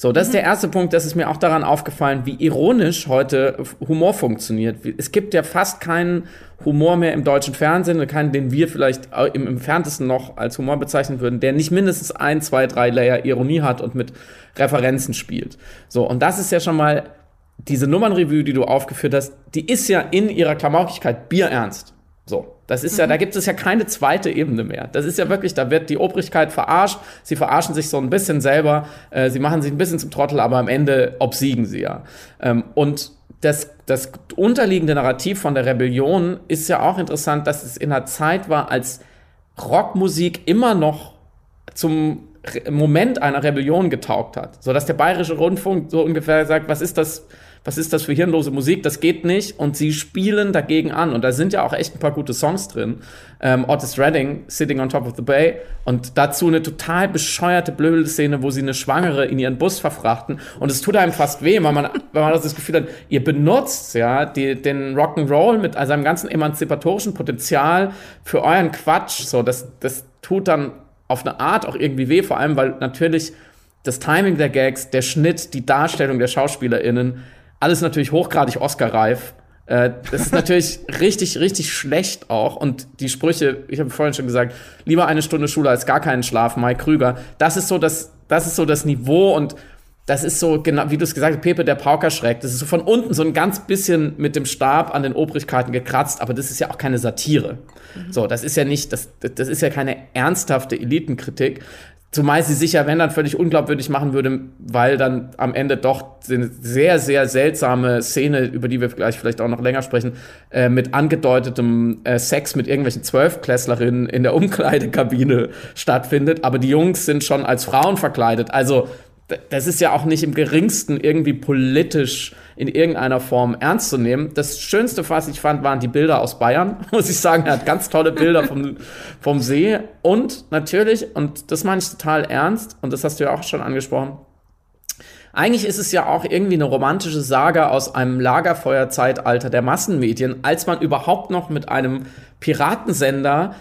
[0.00, 3.56] So, das ist der erste Punkt, das ist mir auch daran aufgefallen, wie ironisch heute
[3.80, 4.76] Humor funktioniert.
[4.96, 6.28] Es gibt ja fast keinen
[6.64, 11.18] Humor mehr im deutschen Fernsehen, keinen, den wir vielleicht im entferntesten noch als Humor bezeichnen
[11.18, 14.12] würden, der nicht mindestens ein, zwei, drei Layer Ironie hat und mit
[14.54, 15.58] Referenzen spielt.
[15.88, 17.02] So, und das ist ja schon mal
[17.56, 21.92] diese Nummernrevue, die du aufgeführt hast, die ist ja in ihrer Klamaukigkeit bierernst.
[22.24, 24.88] So, das ist ja, da gibt es ja keine zweite Ebene mehr.
[24.92, 28.40] Das ist ja wirklich, da wird die Obrigkeit verarscht, sie verarschen sich so ein bisschen
[28.40, 32.04] selber, äh, sie machen sich ein bisschen zum Trottel, aber am Ende obsiegen sie ja.
[32.40, 37.78] Ähm, und das, das unterliegende Narrativ von der Rebellion ist ja auch interessant, dass es
[37.78, 39.00] in einer Zeit war, als
[39.58, 41.14] Rockmusik immer noch
[41.72, 42.28] zum
[42.70, 44.62] Moment einer Rebellion getaugt hat.
[44.62, 47.26] So dass der bayerische Rundfunk so ungefähr sagt, was ist das,
[47.68, 48.82] was ist das für hirnlose Musik?
[48.82, 49.58] Das geht nicht.
[49.58, 51.12] Und sie spielen dagegen an.
[51.12, 53.00] Und da sind ja auch echt ein paar gute Songs drin.
[53.42, 55.56] Ähm, Otis Redding, Sitting on Top of the Bay.
[55.84, 60.40] Und dazu eine total bescheuerte, blöde Szene, wo sie eine Schwangere in ihren Bus verfrachten.
[60.58, 63.94] Und es tut einem fast weh, weil man, weil man das Gefühl hat, ihr benutzt
[63.94, 67.92] ja die, den Rock'n'Roll mit seinem ganzen emanzipatorischen Potenzial
[68.24, 69.24] für euren Quatsch.
[69.24, 70.72] So, das, das tut dann
[71.06, 73.34] auf eine Art auch irgendwie weh, vor allem, weil natürlich
[73.82, 77.24] das Timing der Gags, der Schnitt, die Darstellung der SchauspielerInnen,
[77.60, 79.34] alles natürlich hochgradig Oscar-reif.
[79.66, 82.56] Äh, das ist natürlich richtig, richtig schlecht auch.
[82.56, 86.22] Und die Sprüche, ich habe vorhin schon gesagt, lieber eine Stunde Schule als gar keinen
[86.22, 87.18] Schlaf, Mike Krüger.
[87.38, 89.56] Das ist so das, das ist so das Niveau und
[90.06, 92.40] das ist so, genau, wie du es gesagt hast, Pepe der Paukerschreck.
[92.40, 95.70] Das ist so von unten so ein ganz bisschen mit dem Stab an den Obrigkeiten
[95.70, 97.58] gekratzt, aber das ist ja auch keine Satire.
[98.10, 101.62] So, das ist ja nicht, das, das ist ja keine ernsthafte Elitenkritik.
[102.10, 106.06] Zumal sie sich ja, wenn dann völlig unglaubwürdig machen würde, weil dann am Ende doch
[106.30, 110.12] eine sehr, sehr seltsame Szene, über die wir gleich vielleicht auch noch länger sprechen,
[110.50, 116.44] äh, mit angedeutetem äh, Sex mit irgendwelchen Zwölfklässlerinnen in der Umkleidekabine stattfindet.
[116.44, 118.52] Aber die Jungs sind schon als Frauen verkleidet.
[118.52, 118.88] Also
[119.50, 124.32] das ist ja auch nicht im geringsten irgendwie politisch in irgendeiner Form ernst zu nehmen.
[124.34, 126.78] Das Schönste, was ich fand, waren die Bilder aus Bayern.
[126.92, 128.78] Muss ich sagen, er hat ganz tolle Bilder vom,
[129.20, 129.78] vom See.
[130.02, 133.60] Und natürlich, und das meine ich total ernst, und das hast du ja auch schon
[133.60, 134.18] angesprochen,
[135.34, 140.66] eigentlich ist es ja auch irgendwie eine romantische Saga aus einem Lagerfeuerzeitalter der Massenmedien, als
[140.66, 142.06] man überhaupt noch mit einem
[142.40, 143.54] Piratensender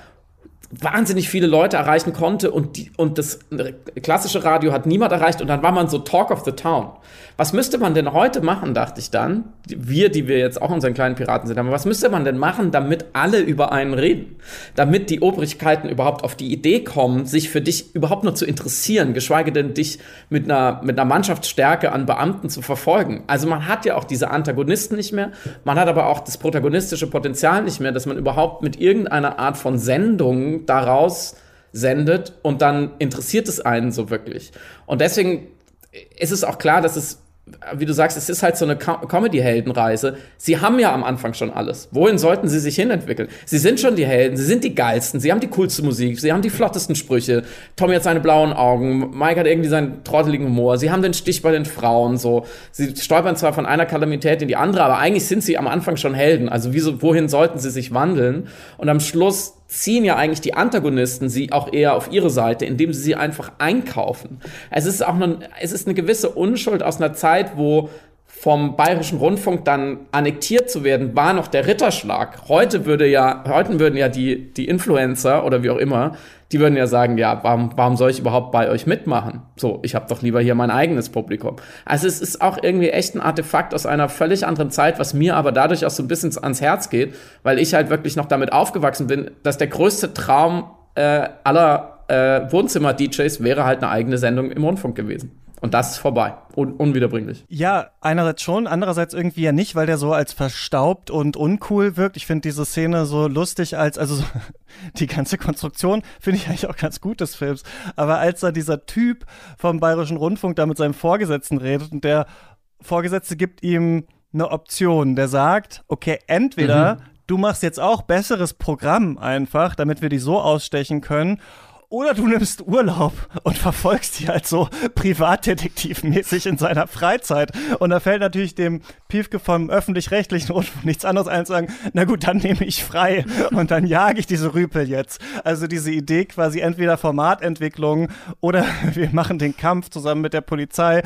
[0.70, 3.40] wahnsinnig viele Leute erreichen konnte und, die, und das
[4.02, 6.92] klassische Radio hat niemand erreicht und dann war man so Talk of the Town.
[7.38, 10.96] Was müsste man denn heute machen, dachte ich dann, wir, die wir jetzt auch unseren
[10.96, 14.38] kleinen Piraten sind, aber was müsste man denn machen, damit alle über einen reden?
[14.76, 19.14] Damit die Obrigkeiten überhaupt auf die Idee kommen, sich für dich überhaupt nur zu interessieren,
[19.14, 20.00] geschweige denn dich
[20.32, 23.24] mit einer, mit einer Mannschaftsstärke an Beamten zu verfolgen.
[23.28, 25.32] Also man hat ja auch diese Antagonisten nicht mehr,
[25.64, 29.58] man hat aber auch das protagonistische Potenzial nicht mehr, dass man überhaupt mit irgendeiner Art
[29.58, 31.36] von Sendung daraus
[31.72, 34.52] sendet und dann interessiert es einen so wirklich.
[34.88, 35.50] Und deswegen
[36.18, 37.22] ist es auch klar, dass es,
[37.76, 40.18] wie du sagst, es ist halt so eine Co- Comedy-Heldenreise.
[40.38, 41.88] Sie haben ja am Anfang schon alles.
[41.92, 43.30] Wohin sollten sie sich hinentwickeln?
[43.46, 46.32] Sie sind schon die Helden, sie sind die geilsten, sie haben die coolste Musik, sie
[46.32, 47.44] haben die flottesten Sprüche.
[47.76, 51.42] Tommy hat seine blauen Augen, Mike hat irgendwie seinen trotteligen Humor, sie haben den Stich
[51.42, 52.46] bei den Frauen, so.
[52.72, 55.98] Sie stolpern zwar von einer Kalamität in die andere, aber eigentlich sind sie am Anfang
[55.98, 56.50] schon Helden.
[56.50, 58.48] Also wieso, wohin sollten sie sich wandeln?
[58.78, 62.94] Und am Schluss ziehen ja eigentlich die Antagonisten sie auch eher auf ihre Seite, indem
[62.94, 64.40] sie sie einfach einkaufen.
[64.72, 67.90] Es ist auch eine, es ist eine gewisse Unschuld aus einer Zeit, wo
[68.26, 72.48] vom Bayerischen Rundfunk dann annektiert zu werden, war noch der Ritterschlag.
[72.48, 76.16] Heute würde ja, heute würden ja die, die Influencer oder wie auch immer,
[76.52, 79.42] die würden ja sagen, ja, warum, warum soll ich überhaupt bei euch mitmachen?
[79.58, 81.58] So, ich habe doch lieber hier mein eigenes Publikum.
[81.86, 85.36] Also es ist auch irgendwie echt ein Artefakt aus einer völlig anderen Zeit, was mir
[85.36, 88.54] aber dadurch auch so ein bisschen ans Herz geht, weil ich halt wirklich noch damit
[88.54, 94.52] aufgewachsen bin, dass der größte Traum äh, aller äh, Wohnzimmer-DJs wäre halt eine eigene Sendung
[94.52, 95.32] im Rundfunk gewesen.
[95.60, 96.36] Und das ist vorbei.
[96.56, 97.44] Un unwiederbringlich.
[97.48, 102.16] Ja, einerseits schon, andererseits irgendwie ja nicht, weil der so als verstaubt und uncool wirkt.
[102.16, 104.24] Ich finde diese Szene so lustig als, also so,
[104.96, 107.64] die ganze Konstruktion finde ich eigentlich auch ganz gut des Films.
[107.96, 109.26] Aber als da dieser Typ
[109.58, 112.28] vom Bayerischen Rundfunk da mit seinem Vorgesetzten redet und der
[112.80, 117.00] Vorgesetzte gibt ihm eine Option, der sagt, okay, entweder mhm.
[117.26, 121.42] du machst jetzt auch besseres Programm einfach, damit wir die so ausstechen können
[121.90, 127.52] oder du nimmst Urlaub und verfolgst die halt so privatdetektivmäßig in seiner Freizeit.
[127.80, 132.04] Und da fällt natürlich dem Piefke vom öffentlich-rechtlichen Rundfunk nichts anderes ein, zu sagen, na
[132.04, 135.22] gut, dann nehme ich frei und dann jage ich diese Rüpel jetzt.
[135.46, 138.10] Also diese Idee quasi entweder Formatentwicklung
[138.42, 141.04] oder wir machen den Kampf zusammen mit der Polizei.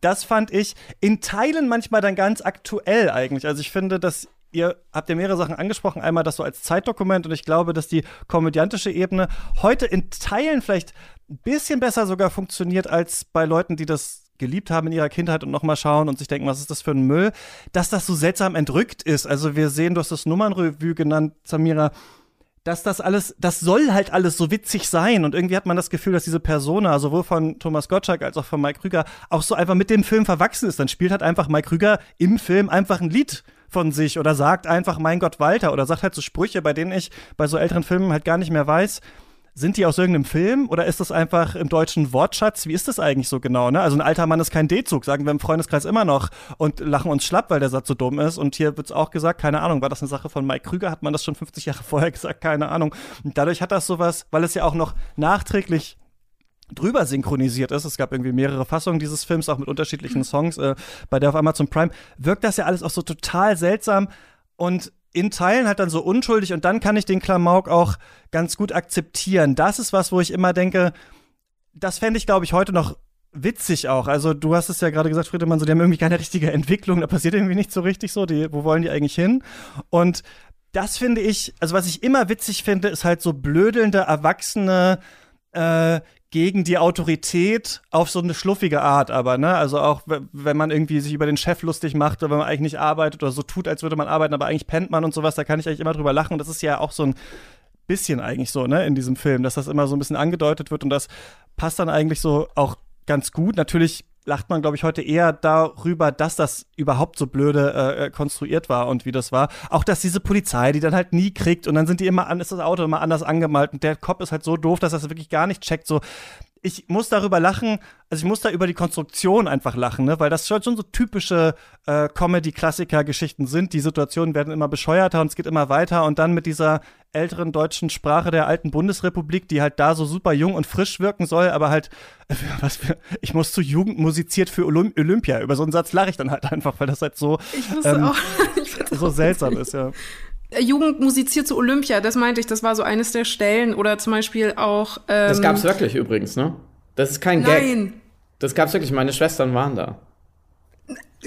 [0.00, 3.46] Das fand ich in Teilen manchmal dann ganz aktuell eigentlich.
[3.46, 6.02] Also ich finde, dass ihr habt ja mehrere Sachen angesprochen.
[6.02, 9.28] Einmal das so als Zeitdokument und ich glaube, dass die komödiantische Ebene
[9.62, 10.94] heute in Teilen vielleicht
[11.28, 15.44] ein bisschen besser sogar funktioniert als bei Leuten, die das geliebt haben in ihrer Kindheit
[15.44, 17.32] und nochmal schauen und sich denken, was ist das für ein Müll,
[17.72, 19.26] dass das so seltsam entrückt ist.
[19.26, 21.92] Also wir sehen, du hast das Nummernrevue genannt, Samira,
[22.64, 25.24] dass das alles, das soll halt alles so witzig sein.
[25.24, 28.44] Und irgendwie hat man das Gefühl, dass diese Persona, sowohl von Thomas Gottschalk als auch
[28.44, 30.78] von Mike Krüger, auch so einfach mit dem Film verwachsen ist.
[30.78, 34.66] Dann spielt halt einfach Mike Krüger im Film einfach ein Lied von sich oder sagt
[34.66, 37.82] einfach, mein Gott, Walter, oder sagt halt so Sprüche, bei denen ich bei so älteren
[37.82, 39.00] Filmen halt gar nicht mehr weiß,
[39.54, 42.66] sind die aus irgendeinem Film oder ist das einfach im deutschen Wortschatz?
[42.66, 43.70] Wie ist das eigentlich so genau?
[43.70, 43.80] Ne?
[43.80, 47.10] Also ein alter Mann ist kein D-Zug, sagen wir im Freundeskreis immer noch und lachen
[47.10, 48.38] uns schlapp, weil der Satz so dumm ist.
[48.38, 50.90] Und hier wird es auch gesagt, keine Ahnung, war das eine Sache von Mike Krüger?
[50.90, 52.40] Hat man das schon 50 Jahre vorher gesagt?
[52.40, 52.94] Keine Ahnung.
[53.24, 55.98] Und dadurch hat das sowas, weil es ja auch noch nachträglich
[56.74, 57.84] drüber synchronisiert ist.
[57.84, 60.58] Es gab irgendwie mehrere Fassungen dieses Films, auch mit unterschiedlichen Songs.
[60.58, 60.74] Äh,
[61.10, 64.08] bei der auf Amazon Prime wirkt das ja alles auch so total seltsam
[64.56, 67.96] und in Teilen halt dann so unschuldig und dann kann ich den Klamauk auch
[68.30, 69.54] ganz gut akzeptieren.
[69.54, 70.92] Das ist was, wo ich immer denke,
[71.74, 72.96] das fände ich, glaube ich, heute noch
[73.32, 74.08] witzig auch.
[74.08, 77.00] Also du hast es ja gerade gesagt, Friedemann, so die haben irgendwie keine richtige Entwicklung,
[77.00, 79.42] da passiert irgendwie nicht so richtig so, die, wo wollen die eigentlich hin?
[79.90, 80.22] Und
[80.72, 84.98] das finde ich, also was ich immer witzig finde, ist halt so blödelnde, erwachsene
[85.52, 86.00] äh,
[86.32, 89.54] gegen die Autorität auf so eine schluffige Art, aber, ne?
[89.54, 92.72] Also auch, wenn man irgendwie sich über den Chef lustig macht oder wenn man eigentlich
[92.72, 95.34] nicht arbeitet oder so tut, als würde man arbeiten, aber eigentlich pennt man und sowas,
[95.34, 96.32] da kann ich eigentlich immer drüber lachen.
[96.32, 97.14] Und das ist ja auch so ein
[97.86, 100.82] bisschen eigentlich so, ne, in diesem Film, dass das immer so ein bisschen angedeutet wird
[100.82, 101.08] und das
[101.56, 103.56] passt dann eigentlich so auch ganz gut.
[103.56, 108.68] Natürlich lacht man, glaube ich, heute eher darüber, dass das überhaupt so blöde äh, konstruiert
[108.68, 109.48] war und wie das war.
[109.70, 112.40] Auch, dass diese Polizei, die dann halt nie kriegt und dann sind die immer an,
[112.40, 115.00] ist das Auto immer anders angemalt und der Kopf ist halt so doof, dass er
[115.00, 115.86] das wirklich gar nicht checkt.
[115.86, 116.00] So,
[116.64, 120.20] ich muss darüber lachen, also ich muss da über die Konstruktion einfach lachen, ne?
[120.20, 123.72] weil das schon so typische äh, Comedy-Klassiker-Geschichten sind.
[123.72, 126.80] Die Situationen werden immer bescheuerter und es geht immer weiter und dann mit dieser
[127.12, 131.26] älteren deutschen Sprache der alten Bundesrepublik, die halt da so super jung und frisch wirken
[131.26, 131.90] soll, aber halt,
[132.28, 135.40] äh, was für, ich muss zu Jugend musiziert für Olymp Olympia.
[135.40, 137.38] Über so einen Satz lache ich dann halt einfach, weil das halt so,
[137.84, 138.12] ähm,
[138.92, 139.90] so seltsam ist, ja.
[140.60, 143.74] Jugend musiziert zu Olympia, das meinte ich, das war so eines der Stellen.
[143.74, 144.98] Oder zum Beispiel auch.
[145.08, 146.54] Ähm, das gab's wirklich übrigens, ne?
[146.94, 147.62] Das ist kein Gag.
[147.62, 147.94] Nein.
[148.38, 149.98] Das gab's wirklich, meine Schwestern waren da.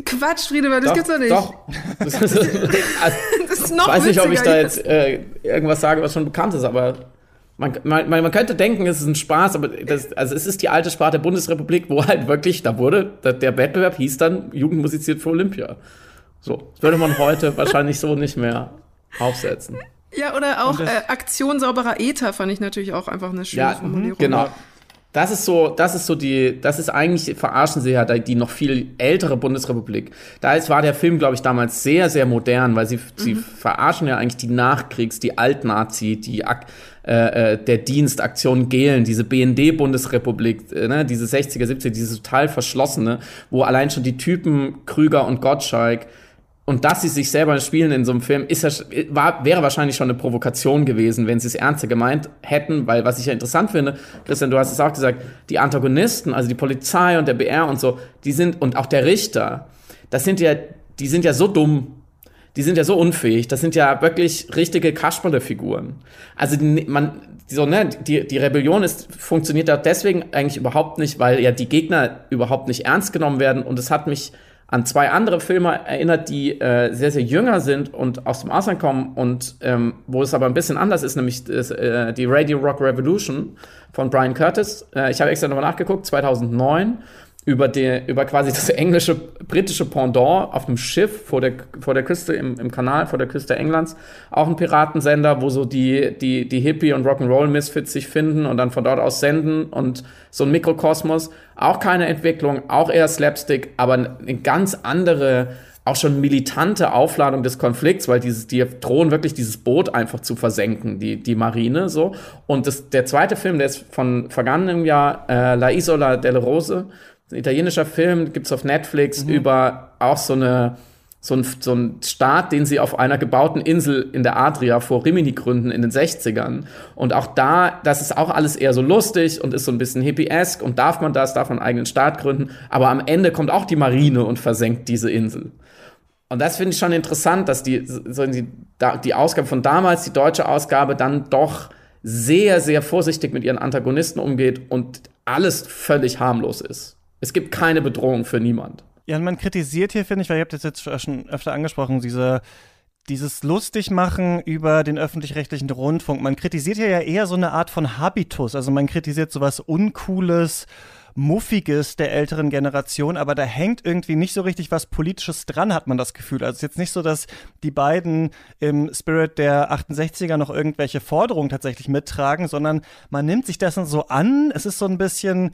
[0.03, 1.31] Quatsch, Friedemann, das doch, gibt's doch nicht.
[1.31, 1.53] Doch.
[1.99, 5.79] Das ist, also, das ist noch Ich weiß nicht, ob ich da jetzt äh, irgendwas
[5.79, 6.95] sage, was schon bekannt ist, aber
[7.57, 10.67] man, man, man könnte denken, es ist ein Spaß, aber das, also es ist die
[10.67, 15.21] alte Sprache der Bundesrepublik, wo halt wirklich, da wurde, der Wettbewerb hieß dann Jugend musiziert
[15.21, 15.77] für Olympia.
[16.41, 18.71] So, das würde man heute wahrscheinlich so nicht mehr
[19.19, 19.77] aufsetzen.
[20.17, 23.75] Ja, oder auch äh, Aktion sauberer Ether fand ich natürlich auch einfach eine schöne ja,
[23.75, 24.17] Formulierung.
[24.17, 24.49] Genau.
[25.15, 28.49] Das ist so, das ist so die, das ist eigentlich, verarschen sie ja die noch
[28.49, 30.11] viel ältere Bundesrepublik.
[30.41, 33.01] Da ist, war der Film, glaube ich, damals sehr, sehr modern, weil sie, mhm.
[33.15, 36.43] sie verarschen ja eigentlich die Nachkriegs-, die Altnazi, die,
[37.07, 42.49] äh, äh, der Dienst, Aktion Gehlen, diese BND-Bundesrepublik, äh, ne, diese 60er, 70er, diese total
[42.49, 46.07] verschlossene, wo allein schon die Typen Krüger und Gottschalk
[46.65, 48.69] und dass sie sich selber spielen in so einem Film, ist ja,
[49.09, 53.19] war, wäre wahrscheinlich schon eine Provokation gewesen, wenn sie es ernster gemeint hätten, weil was
[53.19, 57.19] ich ja interessant finde, Christian, du hast es auch gesagt, die Antagonisten, also die Polizei
[57.19, 59.67] und der BR und so, die sind, und auch der Richter,
[60.09, 60.55] das sind ja,
[60.99, 62.01] die sind ja so dumm,
[62.55, 65.95] die sind ja so unfähig, das sind ja wirklich richtige Kasperle-Figuren.
[66.35, 71.19] Also die, man, so, ne, die, die Rebellion ist, funktioniert ja deswegen eigentlich überhaupt nicht,
[71.19, 74.31] weil ja die Gegner überhaupt nicht ernst genommen werden und es hat mich
[74.67, 78.79] an zwei andere Filme erinnert, die äh, sehr, sehr jünger sind und aus dem Ausland
[78.79, 82.57] kommen und ähm, wo es aber ein bisschen anders ist, nämlich das, äh, die Radio
[82.57, 83.57] Rock Revolution
[83.93, 84.87] von Brian Curtis.
[84.95, 86.97] Äh, ich habe extra nochmal nachgeguckt, 2009
[87.45, 92.03] über, die, über quasi das englische, britische Pendant auf dem Schiff vor der, vor der
[92.03, 93.95] Küste, im, im Kanal, vor der Küste Englands.
[94.31, 98.71] Auch ein Piratensender, wo so die, die, die Hippie- und Rock'n'Roll-Misfits sich finden und dann
[98.71, 101.29] von dort aus senden und so ein Mikrokosmos.
[101.55, 105.49] Auch keine Entwicklung, auch eher Slapstick, aber eine ganz andere,
[105.85, 110.35] auch schon militante Aufladung des Konflikts, weil dieses, die drohen wirklich dieses Boot einfach zu
[110.35, 112.15] versenken, die, die Marine, so.
[112.47, 116.87] Und das, der zweite Film, der ist von vergangenem Jahr, äh, La Isola delle Rose,
[117.31, 119.33] ein italienischer Film, gibt's auf Netflix, mhm.
[119.33, 120.77] über auch so eine
[121.25, 125.05] so ein, so ein Staat, den sie auf einer gebauten Insel in der Adria vor
[125.05, 126.65] Rimini gründen in den 60ern.
[126.93, 130.03] Und auch da, das ist auch alles eher so lustig und ist so ein bisschen
[130.03, 132.51] hippie-esque und darf man das, darf man einen eigenen Staat gründen.
[132.69, 135.51] Aber am Ende kommt auch die Marine und versenkt diese Insel.
[136.29, 138.47] Und das finde ich schon interessant, dass die, so die,
[139.03, 141.71] die Ausgabe von damals, die deutsche Ausgabe, dann doch
[142.03, 146.97] sehr, sehr vorsichtig mit ihren Antagonisten umgeht und alles völlig harmlos ist.
[147.25, 148.83] Es gibt keine Bedrohung für niemand.
[149.07, 152.01] Ja, und man kritisiert hier, finde ich, weil ihr habt das jetzt schon öfter angesprochen,
[152.01, 152.41] diese
[153.09, 156.21] dieses Lustigmachen über den öffentlich-rechtlichen Rundfunk.
[156.21, 158.55] Man kritisiert hier ja eher so eine Art von Habitus.
[158.55, 160.65] Also man kritisiert sowas Uncooles,
[161.13, 165.87] Muffiges der älteren Generation, aber da hängt irgendwie nicht so richtig was Politisches dran, hat
[165.87, 166.43] man das Gefühl.
[166.43, 167.27] Also es ist jetzt nicht so, dass
[167.63, 173.57] die beiden im Spirit der 68er noch irgendwelche Forderungen tatsächlich mittragen, sondern man nimmt sich
[173.59, 174.51] das so an.
[174.53, 175.51] Es ist so ein bisschen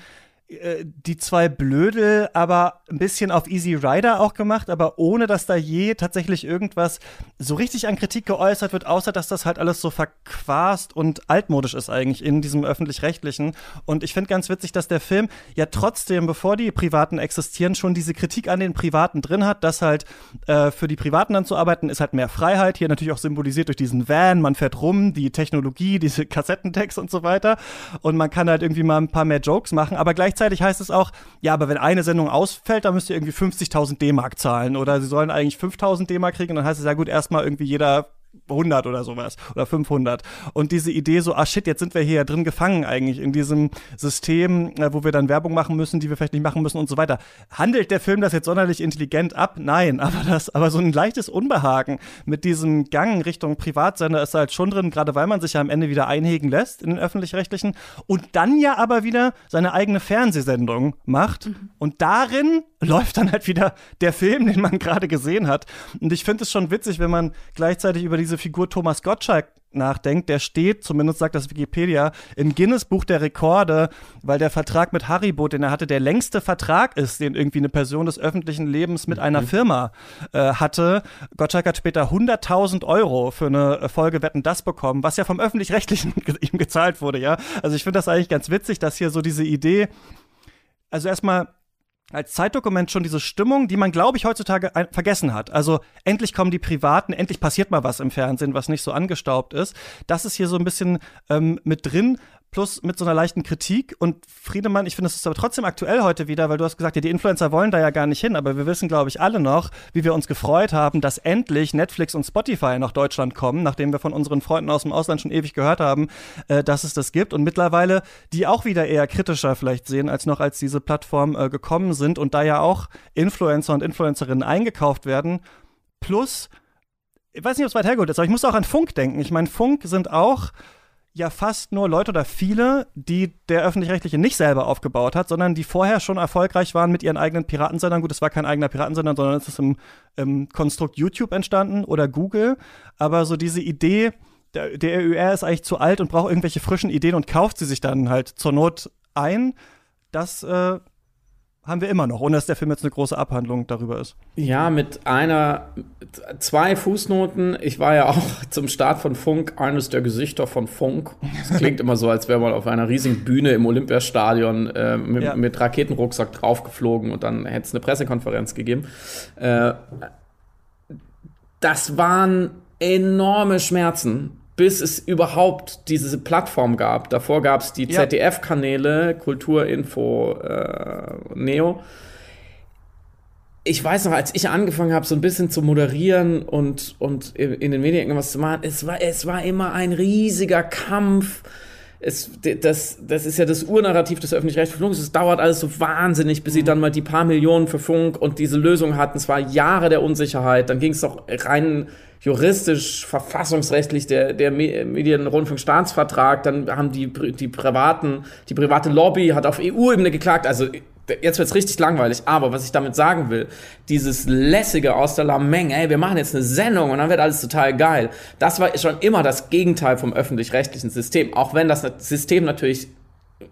[0.52, 5.46] äh, die zwei Blödel, aber ein bisschen auf Easy Rider auch gemacht, aber ohne dass
[5.46, 7.00] da je tatsächlich irgendwas
[7.40, 11.74] so richtig an Kritik geäußert wird, außer dass das halt alles so verquast und altmodisch
[11.74, 13.54] ist eigentlich in diesem öffentlich-rechtlichen.
[13.86, 17.94] Und ich finde ganz witzig, dass der Film ja trotzdem, bevor die Privaten existieren, schon
[17.94, 20.06] diese Kritik an den Privaten drin hat, dass halt
[20.48, 22.78] äh, für die Privaten dann zu arbeiten, ist halt mehr Freiheit.
[22.78, 27.10] Hier natürlich auch symbolisiert durch diesen Van, man fährt rum, die Technologie, diese Kassettentext und
[27.10, 27.58] so weiter.
[28.02, 30.82] Und man kann halt irgendwie mal ein paar mehr Jokes machen, aber gleichzeitig gleichzeitig heißt
[30.82, 34.76] es auch, ja, aber wenn eine Sendung ausfällt, dann müsst ihr irgendwie 50.000 D-Mark zahlen
[34.76, 36.52] oder sie sollen eigentlich 5.000 D-Mark kriegen.
[36.52, 38.10] Und dann heißt es ja gut, erstmal irgendwie jeder
[38.50, 40.24] 100 oder sowas oder 500.
[40.54, 43.70] Und diese Idee so, ah shit, jetzt sind wir hier drin gefangen eigentlich in diesem
[43.98, 46.90] System, äh, wo wir dann Werbung machen müssen, die wir vielleicht nicht machen müssen und
[46.90, 47.20] so weiter.
[47.52, 49.56] Handelt der Film das jetzt sonderlich intelligent ab?
[49.58, 54.52] Nein, aber das, aber so ein leichtes Unbehagen mit diesem Gang Richtung Privatsender ist halt
[54.52, 57.76] schon drin, gerade weil man sich ja am Ende wieder einhegen lässt in den öffentlich-rechtlichen
[58.08, 61.70] und dann ja aber wieder seine eigene Fernsehsendung macht mhm.
[61.80, 65.66] und darin läuft dann halt wieder der Film, den man gerade gesehen hat.
[66.00, 70.30] Und ich finde es schon witzig, wenn man gleichzeitig über diese Figur Thomas Gottschalk nachdenkt,
[70.30, 73.90] der steht, zumindest sagt das Wikipedia, im Guinness Buch der Rekorde,
[74.22, 77.70] weil der Vertrag mit Haribo, den er hatte, der längste Vertrag ist, den irgendwie eine
[77.70, 79.48] Person des öffentlichen Lebens mit einer mhm.
[79.48, 79.92] Firma
[80.34, 81.04] äh, hatte.
[81.38, 86.14] Gottschalk hat später 100.000 Euro für eine Folge Wetten das bekommen, was ja vom öffentlich-rechtlichen
[86.42, 87.38] ihm gezahlt wurde, ja.
[87.64, 89.88] Also ich finde das eigentlich ganz witzig, dass hier so diese Idee,
[90.90, 91.48] also erstmal
[92.12, 95.52] als Zeitdokument schon diese Stimmung, die man, glaube ich, heutzutage vergessen hat.
[95.52, 99.54] Also endlich kommen die Privaten, endlich passiert mal was im Fernsehen, was nicht so angestaubt
[99.54, 99.76] ist.
[100.08, 102.18] Das ist hier so ein bisschen ähm, mit drin,
[102.52, 103.96] plus mit so einer leichten Kritik.
[104.00, 106.98] Und Friedemann, ich finde, es ist aber trotzdem aktuell heute wieder, weil du hast gesagt,
[106.98, 109.40] ja, die Influencer wollen da ja gar nicht hin, aber wir wissen, glaube ich, alle
[109.40, 113.94] noch, wie wir uns gefreut haben, dass endlich Netflix und Spotify nach Deutschland kommen, nachdem
[113.94, 116.10] wir von unseren Freunden aus dem Ausland schon ewig gehört haben,
[116.50, 120.26] äh, dass es das gibt und mittlerweile die auch wieder eher kritischer vielleicht sehen, als
[120.26, 125.06] noch als diese Plattform äh, gekommen sind und da ja auch Influencer und Influencerinnen eingekauft
[125.06, 125.40] werden.
[126.02, 126.50] Plus,
[127.32, 129.22] ich weiß nicht, ob es weit hergeholt ist, aber ich muss auch an Funk denken.
[129.22, 130.52] Ich meine, Funk sind auch
[131.14, 135.64] ja fast nur Leute oder viele, die der öffentlich-rechtliche nicht selber aufgebaut hat, sondern die
[135.64, 138.02] vorher schon erfolgreich waren mit ihren eigenen Piratensendern.
[138.02, 139.78] Gut, es war kein eigener Piratensender, sondern es ist im,
[140.16, 142.58] im Konstrukt YouTube entstanden oder Google.
[142.98, 144.14] Aber so diese Idee,
[144.54, 147.66] der, der EUR ist eigentlich zu alt und braucht irgendwelche frischen Ideen und kauft sie
[147.66, 149.54] sich dann halt zur Not ein.
[150.12, 150.80] Das äh,
[151.72, 154.16] haben wir immer noch, ohne dass der Film jetzt eine große Abhandlung darüber ist.
[154.36, 155.70] Ja, mit einer,
[156.40, 157.58] zwei Fußnoten.
[157.62, 161.12] Ich war ja auch zum Start von Funk eines der Gesichter von Funk.
[161.50, 165.24] Das klingt immer so, als wäre man auf einer riesigen Bühne im Olympiastadion äh, mit,
[165.24, 165.36] ja.
[165.36, 168.86] mit, Raketenrucksack draufgeflogen und dann hätte es eine Pressekonferenz gegeben.
[169.38, 169.74] Äh,
[171.62, 177.10] das waren enorme Schmerzen bis es überhaupt diese Plattform gab.
[177.10, 178.02] Davor gab es die ja.
[178.02, 181.80] ZDF-Kanäle, Kulturinfo, äh, Neo.
[183.64, 187.56] Ich weiß noch, als ich angefangen habe, so ein bisschen zu moderieren und, und in,
[187.56, 191.42] in den Medien irgendwas zu machen, es war, es war immer ein riesiger Kampf
[192.00, 192.30] es,
[192.62, 195.00] das, das ist ja das Urnarrativ des öffentlich-rechtlichen Funks.
[195.00, 198.38] Es dauert alles so wahnsinnig, bis sie dann mal die paar Millionen für Funk und
[198.38, 199.18] diese Lösung hatten.
[199.18, 200.70] Es war Jahre der Unsicherheit.
[200.70, 201.90] Dann ging es doch rein
[202.22, 206.44] juristisch, verfassungsrechtlich der, der Medienrundfunkstaatsvertrag.
[206.44, 210.46] Dann haben die, die privaten, die private Lobby hat auf EU-Ebene geklagt.
[210.46, 210.68] Also
[211.22, 213.48] jetzt wird's richtig langweilig, aber was ich damit sagen will,
[213.90, 217.42] dieses lässige aus der Lameng, ey, wir machen jetzt eine Sendung und dann wird alles
[217.42, 218.12] total geil.
[218.38, 222.88] Das war schon immer das Gegenteil vom öffentlich-rechtlichen System, auch wenn das System natürlich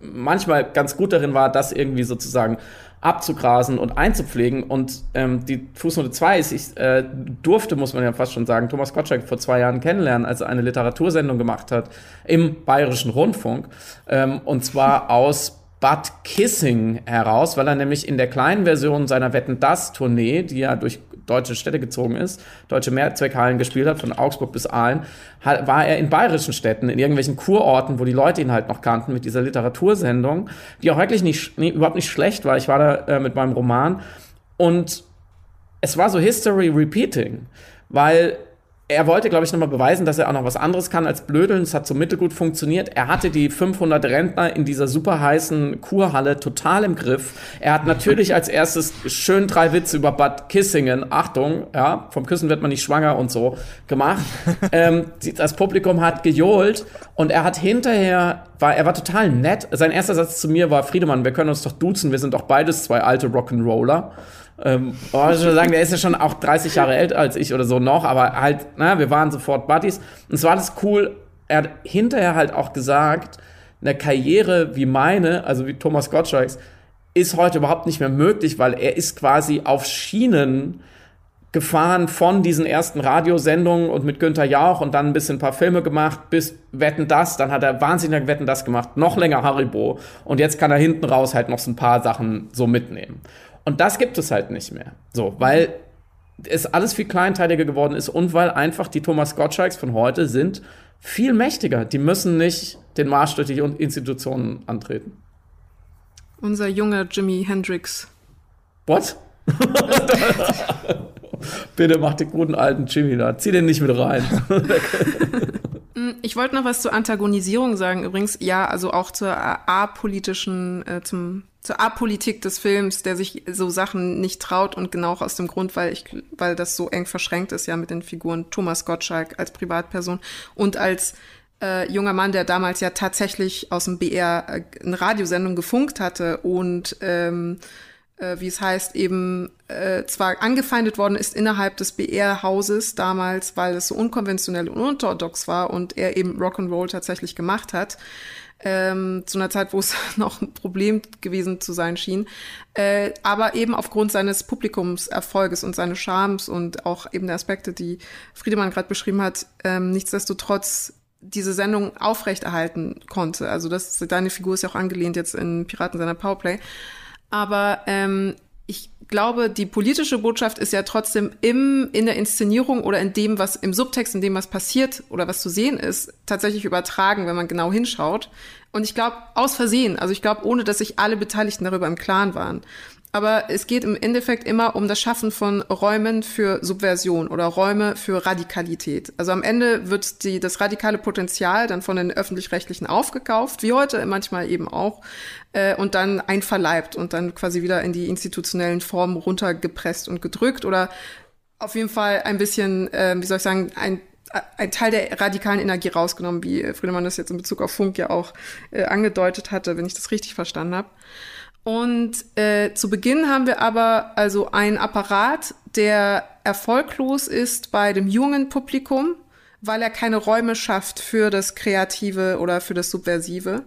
[0.01, 2.57] manchmal ganz gut darin war, das irgendwie sozusagen
[3.01, 4.63] abzugrasen und einzupflegen.
[4.63, 7.03] Und ähm, die Fußnote 2 ist, ich äh,
[7.41, 10.47] durfte, muss man ja fast schon sagen, Thomas Gottschalk vor zwei Jahren kennenlernen, als er
[10.47, 11.89] eine Literatursendung gemacht hat
[12.25, 13.67] im Bayerischen Rundfunk.
[14.07, 19.31] Ähm, und zwar aus Bud Kissing heraus, weil er nämlich in der kleinen Version seiner
[19.31, 20.99] Wetten das Tournee, die ja durch
[21.29, 25.01] deutsche Städte gezogen ist, deutsche Mehrzweckhallen gespielt hat, von Augsburg bis Aalen,
[25.43, 29.13] war er in bayerischen Städten, in irgendwelchen Kurorten, wo die Leute ihn halt noch kannten
[29.13, 30.49] mit dieser Literatursendung,
[30.81, 32.57] die auch wirklich nicht, nee, überhaupt nicht schlecht war.
[32.57, 34.01] Ich war da äh, mit meinem Roman
[34.57, 35.03] und
[35.81, 37.45] es war so History Repeating,
[37.89, 38.37] weil
[38.91, 41.61] er wollte, glaube ich, nochmal beweisen, dass er auch noch was anderes kann als Blödeln.
[41.61, 42.89] Es hat so mittelgut funktioniert.
[42.95, 47.33] Er hatte die 500 Rentner in dieser super heißen Kurhalle total im Griff.
[47.59, 52.49] Er hat natürlich als erstes schön drei Witze über Bad Kissingen, Achtung, ja, vom Küssen
[52.49, 54.25] wird man nicht schwanger und so, gemacht.
[54.71, 59.67] ähm, das Publikum hat gejohlt und er hat hinterher, war, er war total nett.
[59.69, 62.41] Sein erster Satz zu mir war, Friedemann, wir können uns doch duzen, wir sind doch
[62.41, 64.13] beides zwei alte Rock'n'Roller.
[64.63, 67.53] Ähm, oh, ich würde sagen, der ist ja schon auch 30 Jahre älter als ich
[67.53, 69.99] oder so noch, aber halt, na, wir waren sofort Buddies.
[70.27, 71.15] Und es war alles cool.
[71.47, 73.37] Er hat hinterher halt auch gesagt,
[73.81, 76.59] eine Karriere wie meine, also wie Thomas Gottschalks,
[77.13, 80.81] ist heute überhaupt nicht mehr möglich, weil er ist quasi auf Schienen
[81.51, 85.53] gefahren von diesen ersten Radiosendungen und mit Günther Jauch und dann ein bisschen ein paar
[85.53, 89.97] Filme gemacht, bis Wetten das, dann hat er wahnsinnig Wetten das gemacht, noch länger Haribo
[90.25, 93.21] und jetzt kann er hinten raus halt noch so ein paar Sachen so mitnehmen.
[93.69, 94.93] Und das gibt es halt nicht mehr.
[95.13, 95.75] So, weil
[96.43, 100.63] es alles viel kleinteiliger geworden ist und weil einfach die Thomas Gottschalks von heute sind
[100.97, 101.85] viel mächtiger.
[101.85, 105.11] Die müssen nicht den Marsch durch die Institutionen antreten.
[106.41, 108.07] Unser junger Jimi Hendrix.
[108.87, 109.17] What?
[111.75, 113.37] Bitte mach den guten alten Jimmy da.
[113.37, 114.23] Zieh den nicht mit rein.
[116.21, 118.03] ich wollte noch was zur Antagonisierung sagen.
[118.03, 123.69] Übrigens, ja, also auch zur apolitischen, äh, zum zur Apolitik des Films, der sich so
[123.69, 127.51] Sachen nicht traut und genau aus dem Grund, weil ich, weil das so eng verschränkt
[127.51, 130.19] ist ja mit den Figuren Thomas Gottschalk als Privatperson
[130.55, 131.15] und als
[131.61, 136.37] äh, junger Mann, der damals ja tatsächlich aus dem BR äh, eine Radiosendung gefunkt hatte
[136.37, 137.65] und ähm, äh,
[138.39, 143.87] wie es heißt, eben äh, zwar angefeindet worden ist innerhalb des BR-Hauses damals, weil es
[143.87, 147.97] so unkonventionell und unorthodox war und er eben Rock'n'Roll tatsächlich gemacht hat
[148.61, 152.27] ähm, zu einer Zeit, wo es noch ein Problem gewesen zu sein schien.
[152.73, 157.99] Äh, aber eben aufgrund seines Publikumserfolges und seines Charmes und auch eben der Aspekte, die
[158.33, 163.49] Friedemann gerade beschrieben hat, ähm, nichtsdestotrotz diese Sendung aufrechterhalten konnte.
[163.49, 166.59] Also das, deine Figur ist ja auch angelehnt jetzt in Piraten seiner Powerplay.
[167.29, 168.35] Aber ähm,
[168.67, 173.39] ich glaube, die politische Botschaft ist ja trotzdem im, in der Inszenierung oder in dem,
[173.39, 177.35] was im Subtext, in dem, was passiert oder was zu sehen ist, tatsächlich übertragen, wenn
[177.35, 178.29] man genau hinschaut.
[178.71, 181.95] Und ich glaube, aus Versehen, also ich glaube, ohne dass sich alle Beteiligten darüber im
[181.95, 182.61] Klaren waren.
[183.11, 187.95] Aber es geht im Endeffekt immer um das Schaffen von Räumen für Subversion oder Räume
[187.95, 189.13] für Radikalität.
[189.17, 194.05] Also am Ende wird die, das radikale Potenzial dann von den öffentlich-rechtlichen aufgekauft, wie heute
[194.05, 195.01] manchmal eben auch,
[195.53, 200.63] äh, und dann einverleibt und dann quasi wieder in die institutionellen Formen runtergepresst und gedrückt
[200.63, 200.89] oder
[201.57, 204.01] auf jeden Fall ein bisschen, äh, wie soll ich sagen, ein
[204.57, 208.11] ein Teil der radikalen Energie rausgenommen, wie Friedemann das jetzt in Bezug auf Funk ja
[208.11, 208.33] auch
[208.69, 210.89] äh, angedeutet hatte, wenn ich das richtig verstanden habe.
[211.63, 218.07] Und äh, zu Beginn haben wir aber also einen Apparat, der erfolglos ist bei dem
[218.07, 219.15] jungen Publikum,
[219.61, 223.63] weil er keine Räume schafft für das Kreative oder für das Subversive.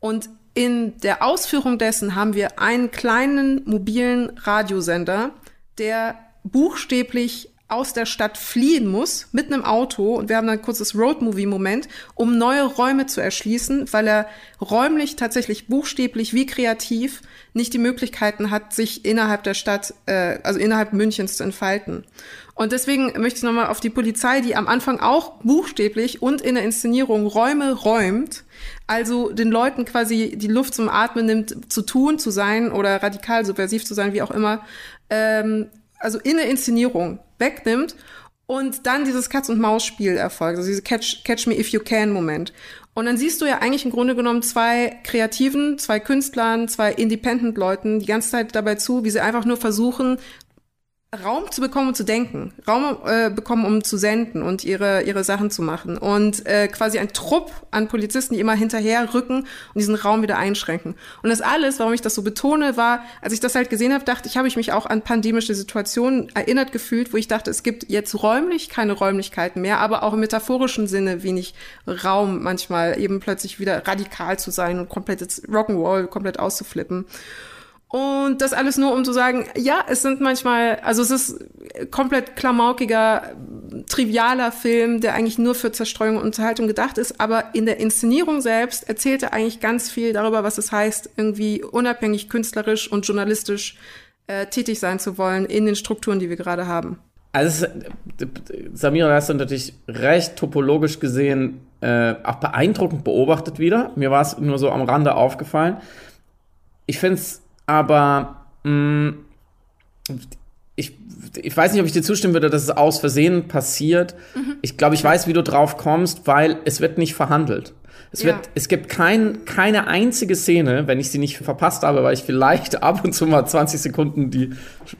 [0.00, 5.30] Und in der Ausführung dessen haben wir einen kleinen mobilen Radiosender,
[5.78, 10.62] der buchstäblich aus der Stadt fliehen muss mit einem Auto und wir haben dann ein
[10.62, 14.28] kurzes Roadmovie-Moment, um neue Räume zu erschließen, weil er
[14.60, 17.22] räumlich tatsächlich buchstäblich wie kreativ
[17.54, 22.04] nicht die Möglichkeiten hat, sich innerhalb der Stadt, äh, also innerhalb Münchens zu entfalten.
[22.54, 26.54] Und deswegen möchte ich nochmal auf die Polizei, die am Anfang auch buchstäblich und in
[26.54, 28.44] der Inszenierung Räume räumt,
[28.86, 33.44] also den Leuten quasi die Luft zum Atmen nimmt, zu tun zu sein oder radikal
[33.44, 34.64] subversiv zu sein, wie auch immer,
[35.10, 35.66] ähm,
[35.98, 37.94] also in der Inszenierung wegnimmt
[38.46, 42.52] Und dann dieses Katz-und-Maus-Spiel erfolgt, also diese Catch, Catch Me If You Can Moment.
[42.94, 47.98] Und dann siehst du ja eigentlich im Grunde genommen zwei Kreativen, zwei Künstlern, zwei Independent-Leuten
[47.98, 50.18] die ganze Zeit dabei zu, wie sie einfach nur versuchen,
[51.22, 55.24] Raum zu bekommen, um zu denken, Raum äh, bekommen, um zu senden und ihre, ihre
[55.24, 55.98] Sachen zu machen.
[55.98, 60.38] Und äh, quasi ein Trupp an Polizisten, die immer hinterher rücken und diesen Raum wieder
[60.38, 60.94] einschränken.
[61.22, 64.04] Und das alles, warum ich das so betone, war, als ich das halt gesehen habe,
[64.04, 67.62] dachte ich, habe ich mich auch an pandemische Situationen erinnert gefühlt, wo ich dachte, es
[67.62, 71.54] gibt jetzt räumlich keine Räumlichkeiten mehr, aber auch im metaphorischen Sinne wenig
[71.86, 77.06] Raum, manchmal eben plötzlich wieder radikal zu sein und komplett Rock'n'Roll komplett auszuflippen.
[77.88, 81.44] Und das alles nur, um zu sagen, ja, es sind manchmal, also es ist
[81.92, 83.36] komplett klamaukiger,
[83.88, 88.40] trivialer Film, der eigentlich nur für Zerstreuung und Unterhaltung gedacht ist, aber in der Inszenierung
[88.40, 93.78] selbst erzählt er eigentlich ganz viel darüber, was es heißt, irgendwie unabhängig künstlerisch und journalistisch
[94.26, 96.98] äh, tätig sein zu wollen in den Strukturen, die wir gerade haben.
[97.30, 97.66] Also,
[98.72, 103.92] Samira, hast du natürlich recht topologisch gesehen äh, auch beeindruckend beobachtet wieder.
[103.94, 105.76] Mir war es nur so am Rande aufgefallen.
[106.86, 109.24] Ich finde es aber mh, mm,
[110.76, 110.92] ich,
[111.36, 114.14] ich weiß nicht, ob ich dir zustimmen würde, dass es aus Versehen passiert.
[114.34, 114.56] Mhm.
[114.62, 117.72] Ich glaube, ich weiß, wie du drauf kommst, weil es wird nicht verhandelt.
[118.12, 118.28] Es, ja.
[118.28, 122.22] wird, es gibt kein, keine einzige Szene, wenn ich sie nicht verpasst habe, weil ich
[122.22, 124.50] vielleicht ab und zu mal 20 Sekunden die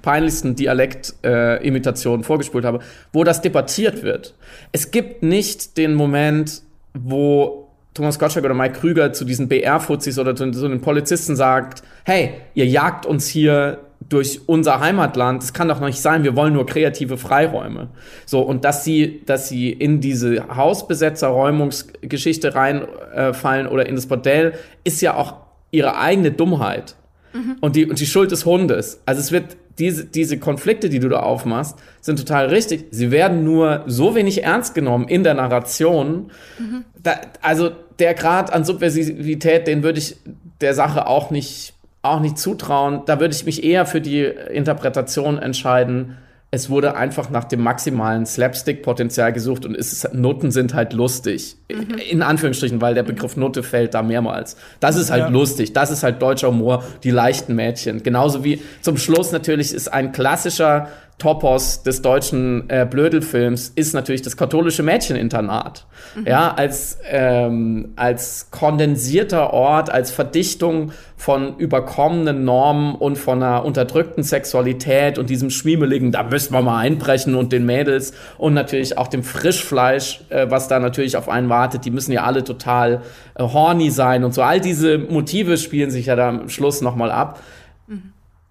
[0.03, 2.81] peinlichsten Dialekt-Imitationen äh, vorgespult habe,
[3.13, 4.35] wo das debattiert wird.
[4.73, 6.63] Es gibt nicht den Moment,
[6.95, 7.66] wo
[7.97, 12.35] Thomas Gottschalk oder Mike Krüger zu diesen BR-Fuzis oder zu, zu den Polizisten sagt, hey,
[12.55, 13.79] ihr jagt uns hier
[14.09, 17.89] durch unser Heimatland, das kann doch nicht sein, wir wollen nur kreative Freiräume.
[18.25, 24.53] So, und dass sie, dass sie in diese Hausbesetzer-Räumungsgeschichte reinfallen äh, oder in das Bordell,
[24.85, 25.35] ist ja auch
[25.71, 26.95] ihre eigene Dummheit.
[27.33, 27.57] Mhm.
[27.61, 29.01] Und, die, und die Schuld des Hundes.
[29.07, 32.87] Also es wird, diese, diese Konflikte, die du da aufmachst, sind total richtig.
[32.91, 36.31] Sie werden nur so wenig ernst genommen in der Narration.
[36.59, 36.85] Mhm.
[37.03, 40.17] Da, also der Grad an Subversivität, den würde ich
[40.61, 43.03] der Sache auch nicht, auch nicht zutrauen.
[43.07, 46.17] Da würde ich mich eher für die Interpretation entscheiden.
[46.53, 51.57] Es wurde einfach nach dem maximalen Slapstick-Potenzial gesucht und ist, Noten sind halt lustig.
[51.71, 51.99] Mhm.
[51.99, 54.57] In Anführungsstrichen, weil der Begriff Note fällt da mehrmals.
[54.79, 55.29] Das ist halt ja.
[55.29, 55.73] lustig.
[55.73, 58.03] Das ist halt deutscher Humor, die leichten Mädchen.
[58.03, 60.89] Genauso wie zum Schluss natürlich ist ein klassischer
[61.19, 65.87] Topos des deutschen äh, Blödelfilms ist natürlich das katholische Mädcheninternat.
[66.15, 66.27] Mhm.
[66.27, 74.25] Ja, als, ähm, als kondensierter Ort, als Verdichtung von überkommenen Normen und von einer unterdrückten
[74.25, 79.09] Sexualität und diesem Schwiemeligen, da müssen wir mal einbrechen und den Mädels und natürlich auch
[79.09, 83.01] dem Frischfleisch, äh, was da natürlich auf einen wartet, die müssen ja alle total
[83.37, 84.43] äh, horny sein und so.
[84.43, 87.41] All diese Motive spielen sich ja da am Schluss nochmal ab.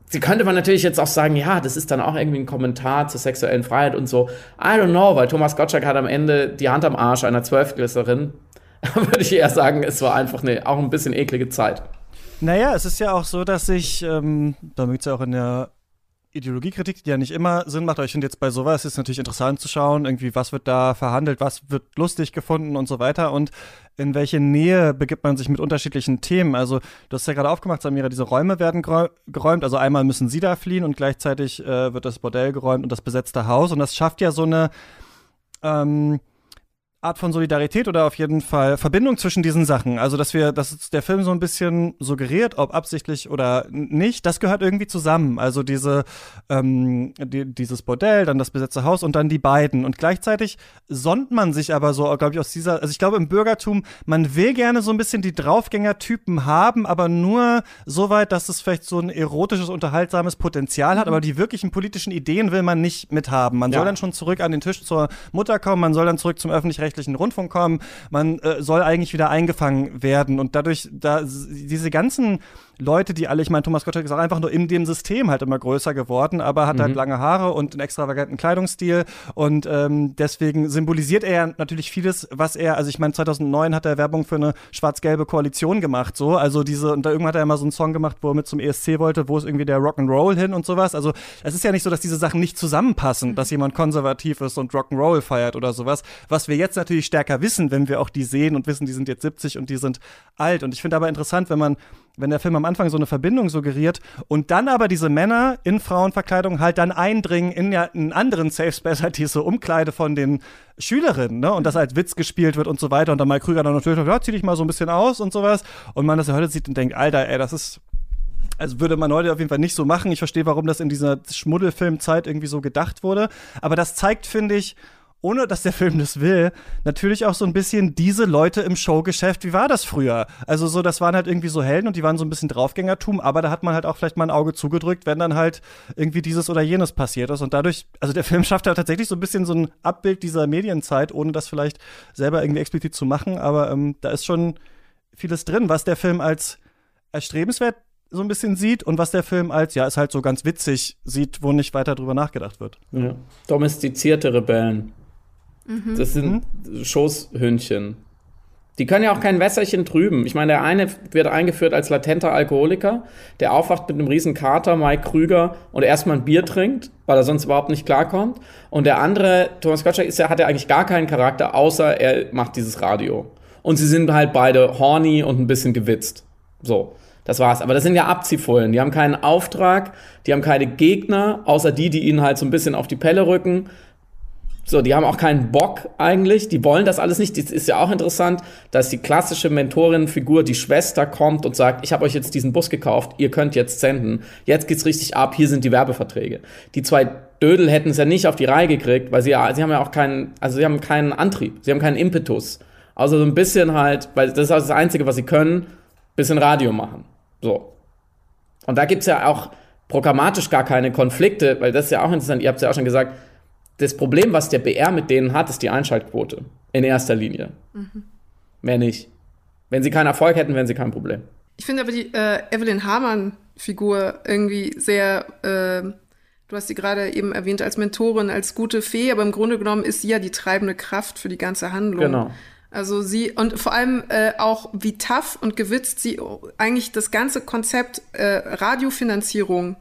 [0.07, 3.07] Sie könnte man natürlich jetzt auch sagen, ja, das ist dann auch irgendwie ein Kommentar
[3.07, 4.29] zur sexuellen Freiheit und so.
[4.61, 8.33] I don't know, weil Thomas Gottschalk hat am Ende die Hand am Arsch einer Zwölfklässlerin.
[8.93, 11.81] Würde ich eher sagen, es war einfach eine, auch ein bisschen eklige Zeit.
[12.39, 15.31] Naja, es ist ja auch so, dass ich, ähm, da mögt es ja auch in
[15.31, 15.69] der
[16.35, 19.19] Ideologiekritik, die ja nicht immer Sinn macht, aber ich finde jetzt bei sowas ist natürlich
[19.19, 23.31] interessant zu schauen, irgendwie, was wird da verhandelt, was wird lustig gefunden und so weiter
[23.31, 23.51] und
[23.97, 26.55] in welche Nähe begibt man sich mit unterschiedlichen Themen.
[26.55, 26.79] Also,
[27.09, 30.55] du hast ja gerade aufgemacht, Samira, diese Räume werden geräumt, also einmal müssen sie da
[30.55, 34.19] fliehen und gleichzeitig äh, wird das Bordell geräumt und das besetzte Haus und das schafft
[34.19, 34.69] ja so eine,
[35.63, 36.19] ähm,
[37.05, 39.99] Art von Solidarität oder auf jeden Fall Verbindung zwischen diesen Sachen.
[39.99, 44.39] Also, dass wir, dass der Film so ein bisschen suggeriert, ob absichtlich oder nicht, das
[44.39, 45.39] gehört irgendwie zusammen.
[45.39, 46.03] Also diese,
[46.49, 49.85] ähm, die, dieses Bordell, dann das besetzte Haus und dann die beiden.
[49.85, 53.27] Und gleichzeitig sonnt man sich aber so, glaube ich, aus dieser, also ich glaube im
[53.27, 58.49] Bürgertum, man will gerne so ein bisschen die Draufgänger-Typen haben, aber nur so weit, dass
[58.49, 61.13] es vielleicht so ein erotisches, unterhaltsames Potenzial hat, mhm.
[61.13, 63.59] aber die wirklichen politischen Ideen will man nicht mithaben.
[63.59, 63.77] Man ja.
[63.77, 66.49] soll dann schon zurück an den Tisch zur Mutter kommen, man soll dann zurück zum
[66.49, 67.79] öffentlich-rechtlichen öffentlich-rechtlichen Rundfunk kommen.
[68.09, 70.39] Man äh, soll eigentlich wieder eingefangen werden.
[70.39, 72.39] Und dadurch, da diese ganzen
[72.77, 75.41] Leute, die alle, ich meine, Thomas Gottschalk ist auch einfach nur in dem System halt
[75.41, 76.83] immer größer geworden, aber hat halt mhm.
[76.83, 82.55] halt lange Haare und einen extravaganten Kleidungsstil und ähm, deswegen symbolisiert er natürlich vieles, was
[82.55, 86.63] er, also ich meine, 2009 hat er Werbung für eine schwarz-gelbe Koalition gemacht, so, also
[86.63, 88.59] diese, und da irgendwann hat er immer so einen Song gemacht, wo er mit zum
[88.59, 91.83] ESC wollte, wo ist irgendwie der Rock'n'Roll hin und sowas, also es ist ja nicht
[91.83, 93.35] so, dass diese Sachen nicht zusammenpassen, mhm.
[93.35, 97.71] dass jemand konservativ ist und Rock'n'Roll feiert oder sowas, was wir jetzt natürlich stärker wissen,
[97.71, 99.99] wenn wir auch die sehen und wissen, die sind jetzt 70 und die sind
[100.37, 101.77] alt und ich finde aber interessant, wenn man
[102.17, 105.79] wenn der Film am Anfang so eine Verbindung suggeriert und dann aber diese Männer in
[105.79, 110.41] Frauenverkleidung halt dann eindringen in ja einen anderen Safe Space, halt diese Umkleide von den
[110.77, 111.53] Schülerinnen, ne?
[111.53, 114.05] Und das als Witz gespielt wird und so weiter und dann mal Krüger dann natürlich,
[114.05, 115.63] ja, zieh dich mal so ein bisschen aus und sowas
[115.93, 117.81] und man das ja heute sieht und denkt, Alter, ey, das ist
[118.57, 120.11] Also würde man heute auf jeden Fall nicht so machen.
[120.11, 123.27] Ich verstehe, warum das in dieser Schmuddelfilmzeit irgendwie so gedacht wurde.
[123.61, 124.75] Aber das zeigt, finde ich,
[125.25, 126.51] ohne dass der Film das will,
[126.83, 130.27] natürlich auch so ein bisschen diese Leute im Showgeschäft, wie war das früher?
[130.45, 133.19] Also so, das waren halt irgendwie so Helden und die waren so ein bisschen Draufgängertum,
[133.19, 135.63] aber da hat man halt auch vielleicht mal ein Auge zugedrückt, wenn dann halt
[135.95, 137.41] irgendwie dieses oder jenes passiert ist.
[137.41, 140.45] Und dadurch, also der Film schafft halt tatsächlich so ein bisschen so ein Abbild dieser
[140.45, 141.79] Medienzeit, ohne das vielleicht
[142.13, 144.59] selber irgendwie explizit zu machen, aber ähm, da ist schon
[145.15, 146.59] vieles drin, was der Film als
[147.11, 147.77] erstrebenswert
[148.11, 150.97] so ein bisschen sieht und was der Film als, ja, ist halt so ganz witzig
[151.03, 152.77] sieht, wo nicht weiter drüber nachgedacht wird.
[152.91, 153.15] Ja.
[153.47, 154.93] Domestizierte Rebellen.
[155.65, 155.95] Mhm.
[155.97, 156.83] Das sind mhm.
[156.83, 157.97] Schoßhündchen.
[158.77, 160.25] Die können ja auch kein Wässerchen trüben.
[160.25, 163.03] Ich meine, der eine wird eingeführt als latenter Alkoholiker,
[163.39, 167.23] der aufwacht mit einem riesen Kater, Mike Krüger, und erstmal ein Bier trinkt, weil er
[167.23, 168.39] sonst überhaupt nicht klarkommt.
[168.69, 172.33] Und der andere, Thomas Gottschalk, ist ja, hat ja eigentlich gar keinen Charakter, außer er
[172.33, 173.31] macht dieses Radio.
[173.61, 176.25] Und sie sind halt beide horny und ein bisschen gewitzt.
[176.61, 176.95] So.
[177.25, 177.61] Das war's.
[177.61, 178.71] Aber das sind ja Abziehfolien.
[178.71, 179.93] Die haben keinen Auftrag,
[180.25, 183.27] die haben keine Gegner, außer die, die ihnen halt so ein bisschen auf die Pelle
[183.27, 183.69] rücken.
[184.67, 187.37] So, die haben auch keinen Bock eigentlich, die wollen das alles nicht.
[187.37, 188.41] Das ist ja auch interessant,
[188.71, 192.71] dass die klassische Mentorin-Figur, die Schwester, kommt und sagt, ich habe euch jetzt diesen Bus
[192.71, 194.23] gekauft, ihr könnt jetzt senden.
[194.45, 196.39] Jetzt geht's richtig ab, hier sind die Werbeverträge.
[196.73, 197.07] Die zwei
[197.39, 199.83] Dödel hätten es ja nicht auf die Reihe gekriegt, weil sie ja, sie haben ja
[199.83, 202.57] auch keinen, also sie haben keinen Antrieb, sie haben keinen Impetus.
[202.95, 205.67] Also so ein bisschen halt, weil das ist das Einzige, was sie können,
[206.15, 207.05] bisschen Radio machen.
[207.39, 207.73] So.
[208.65, 209.51] Und da gibt's ja auch
[209.89, 212.85] programmatisch gar keine Konflikte, weil das ist ja auch interessant, ihr habt ja auch schon
[212.85, 213.15] gesagt,
[213.77, 216.45] das Problem, was der BR mit denen hat, ist die Einschaltquote.
[216.71, 217.51] In erster Linie.
[217.73, 218.03] Mhm.
[218.61, 219.09] Mehr nicht.
[219.69, 221.21] Wenn sie keinen Erfolg hätten, wären sie kein Problem.
[221.57, 225.83] Ich finde aber die äh, Evelyn Hamann-Figur irgendwie sehr, äh,
[226.47, 229.83] du hast sie gerade eben erwähnt als Mentorin, als gute Fee, aber im Grunde genommen
[229.83, 232.05] ist sie ja die treibende Kraft für die ganze Handlung.
[232.05, 232.31] Genau.
[232.71, 236.19] Also sie und vor allem äh, auch wie tough und gewitzt sie
[236.57, 239.77] eigentlich das ganze Konzept äh, Radiofinanzierung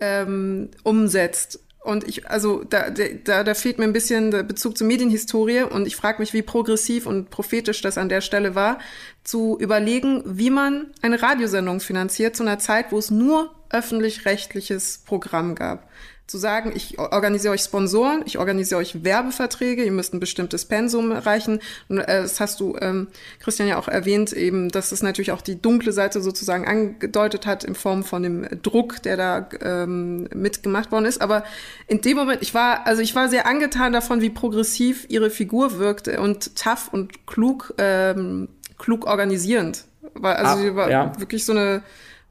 [0.00, 1.60] ähm, umsetzt.
[1.86, 5.62] Und ich, also da, da, da fehlt mir ein bisschen der Bezug zur Medienhistorie.
[5.62, 8.78] Und ich frage mich, wie progressiv und prophetisch das an der Stelle war,
[9.22, 15.54] zu überlegen, wie man eine Radiosendung finanziert zu einer Zeit, wo es nur öffentlich-rechtliches Programm
[15.54, 15.88] gab
[16.26, 21.12] zu sagen, ich organisiere euch Sponsoren, ich organisiere euch Werbeverträge, ihr müsst ein bestimmtes Pensum
[21.12, 21.60] erreichen.
[21.88, 23.08] Und äh, das hast du, ähm,
[23.38, 27.62] Christian, ja auch erwähnt, eben, dass es natürlich auch die dunkle Seite sozusagen angedeutet hat
[27.62, 31.20] in Form von dem Druck, der da ähm, mitgemacht worden ist.
[31.20, 31.44] Aber
[31.86, 35.78] in dem Moment, ich war, also ich war sehr angetan davon, wie progressiv ihre Figur
[35.78, 38.48] wirkte und tough und klug, ähm,
[38.78, 39.84] klug organisierend.
[40.14, 41.12] War, also ah, sie war ja.
[41.20, 41.82] wirklich so eine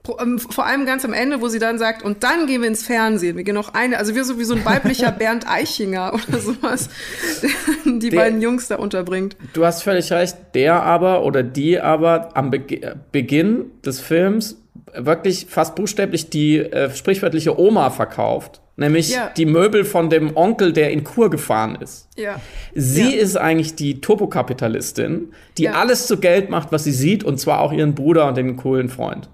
[0.06, 3.38] vor allem ganz am Ende, wo sie dann sagt, und dann gehen wir ins Fernsehen.
[3.38, 6.89] Wir gehen noch eine, also wir so wie so ein weiblicher Bernd Eichinger oder sowas,
[7.86, 9.36] die der, beiden Jungs da unterbringt.
[9.53, 12.66] Du hast völlig recht, der aber oder die aber am Be
[13.12, 14.58] Beginn des Films
[14.93, 18.62] wirklich fast buchstäblich die äh, sprichwörtliche Oma verkauft.
[18.78, 19.32] Nämlich ja.
[19.38, 22.10] die Möbel von dem Onkel, der in Kur gefahren ist.
[22.18, 22.41] Ja.
[22.74, 23.22] Sie ja.
[23.22, 27.72] ist eigentlich die Turbokapitalistin, die alles zu Geld macht, was sie sieht, und zwar auch
[27.72, 29.30] ihren Bruder und den coolen Freund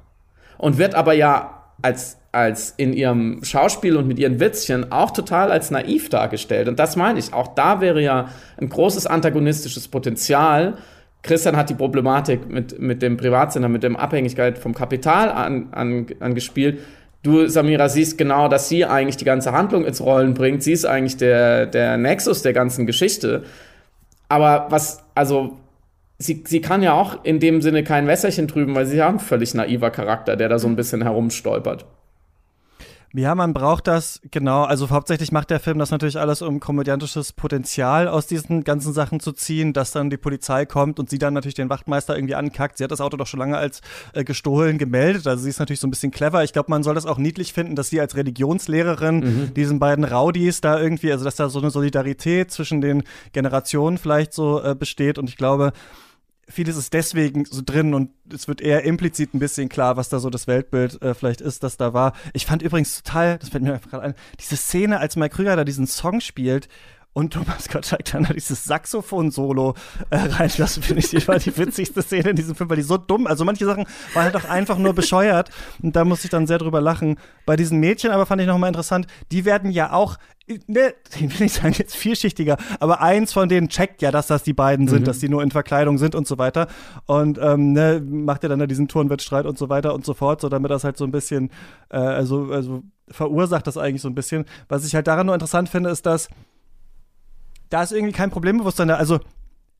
[0.62, 5.52] und wird aber ja als, als in ihrem Schauspiel und mit ihren Witzchen auch total
[5.52, 6.68] als naiv dargestellt.
[6.70, 7.34] Und das meine ich.
[7.34, 10.76] Auch da wäre ja ein großes antagonistisches Potenzial.
[11.24, 16.06] Christian hat die Problematik mit, mit dem Privatsender, mit der Abhängigkeit vom Kapital an, an,
[16.20, 16.80] angespielt.
[17.24, 20.62] Du, Samira, siehst genau, dass sie eigentlich die ganze Handlung ins Rollen bringt.
[20.62, 23.44] Sie ist eigentlich der, der Nexus der ganzen Geschichte.
[24.30, 25.58] Aber was, also,
[26.22, 29.20] sie, sie kann ja auch in dem Sinne kein Wässerchen trüben, weil sie ja ein
[29.20, 31.86] völlig naiver Charakter, der da so ein bisschen herumstolpert.
[33.14, 34.64] Ja, man braucht das, genau.
[34.64, 39.20] Also hauptsächlich macht der Film das natürlich alles, um komödiantisches Potenzial aus diesen ganzen Sachen
[39.20, 42.78] zu ziehen, dass dann die Polizei kommt und sie dann natürlich den Wachtmeister irgendwie ankackt.
[42.78, 43.82] Sie hat das Auto doch schon lange als
[44.14, 45.28] äh, gestohlen gemeldet.
[45.28, 46.44] Also sie ist natürlich so ein bisschen clever.
[46.46, 49.54] Ich glaube, man soll das auch niedlich finden, dass sie als Religionslehrerin mhm.
[49.56, 53.04] diesen beiden Rowdies da irgendwie, also dass da so eine Solidarität zwischen den
[53.34, 55.18] Generationen vielleicht so äh, besteht.
[55.18, 55.74] Und ich glaube,
[56.52, 60.20] vieles ist deswegen so drin und es wird eher implizit ein bisschen klar, was da
[60.20, 62.14] so das Weltbild äh, vielleicht ist, das da war.
[62.34, 65.56] Ich fand übrigens total, das fällt mir einfach gerade ein, diese Szene, als Mike Krüger
[65.56, 66.68] da diesen Song spielt
[67.14, 69.76] und Thomas Gottschalk dann dieses Saxophon-Solo
[70.10, 72.98] äh, reinlassen, finde ich, die war die witzigste Szene in diesem Film, weil die so
[72.98, 75.50] dumm, also manche Sachen waren halt auch einfach nur bescheuert
[75.82, 77.18] und da musste ich dann sehr drüber lachen.
[77.46, 80.18] Bei diesen Mädchen aber fand ich nochmal interessant, die werden ja auch
[80.68, 84.44] ne, ich will nicht sagen jetzt vielschichtiger, aber eins von denen checkt ja, dass das
[84.44, 85.06] die beiden sind, mhm.
[85.06, 86.68] dass die nur in Verkleidung sind und so weiter.
[87.06, 90.42] Und ähm, ne, macht ja dann da diesen Turnwettstreit und so weiter und so fort,
[90.42, 91.52] so damit das halt so ein bisschen,
[91.90, 94.46] äh, also, also verursacht das eigentlich so ein bisschen.
[94.70, 96.30] Was ich halt daran nur interessant finde, ist, dass
[97.72, 98.96] da ist irgendwie kein Problembewusstsein da.
[98.96, 99.20] Also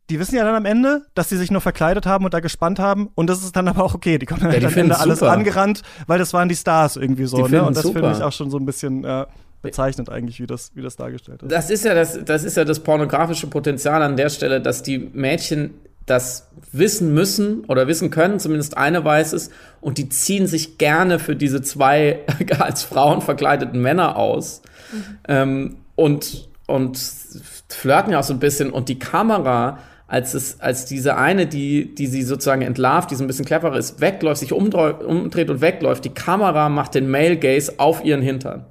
[0.10, 2.80] die wissen ja dann am Ende, dass sie sich nur verkleidet haben und da gespannt
[2.80, 3.10] haben.
[3.16, 4.18] Und das ist dann aber auch okay.
[4.18, 5.32] Die kommen dann Ja, die am Ende alles super.
[5.32, 7.48] angerannt, weil das waren die Stars irgendwie so.
[7.48, 7.64] Ne?
[7.64, 9.26] Und das finde ich auch schon so ein bisschen äh,
[9.62, 11.52] bezeichnet eigentlich, wie das, wie das dargestellt ist.
[11.52, 14.98] Das ist ja das, das ist ja das pornografische Potenzial an der Stelle, dass die
[14.98, 15.76] Mädchen
[16.06, 21.20] das wissen müssen oder wissen können, zumindest eine weiß es, und die ziehen sich gerne
[21.20, 22.20] für diese zwei
[22.60, 24.62] als Frauen verkleideten Männer aus
[25.28, 26.98] ähm, und, und
[27.74, 29.80] flirten ja auch so ein bisschen und die Kamera
[30.12, 33.78] als es, als diese eine, die, die sie sozusagen entlarvt, die so ein bisschen cleverer
[33.78, 35.00] ist, wegläuft, sich umdreht
[35.50, 38.66] und wegläuft, die Kamera macht den Male Gaze auf ihren Hintern.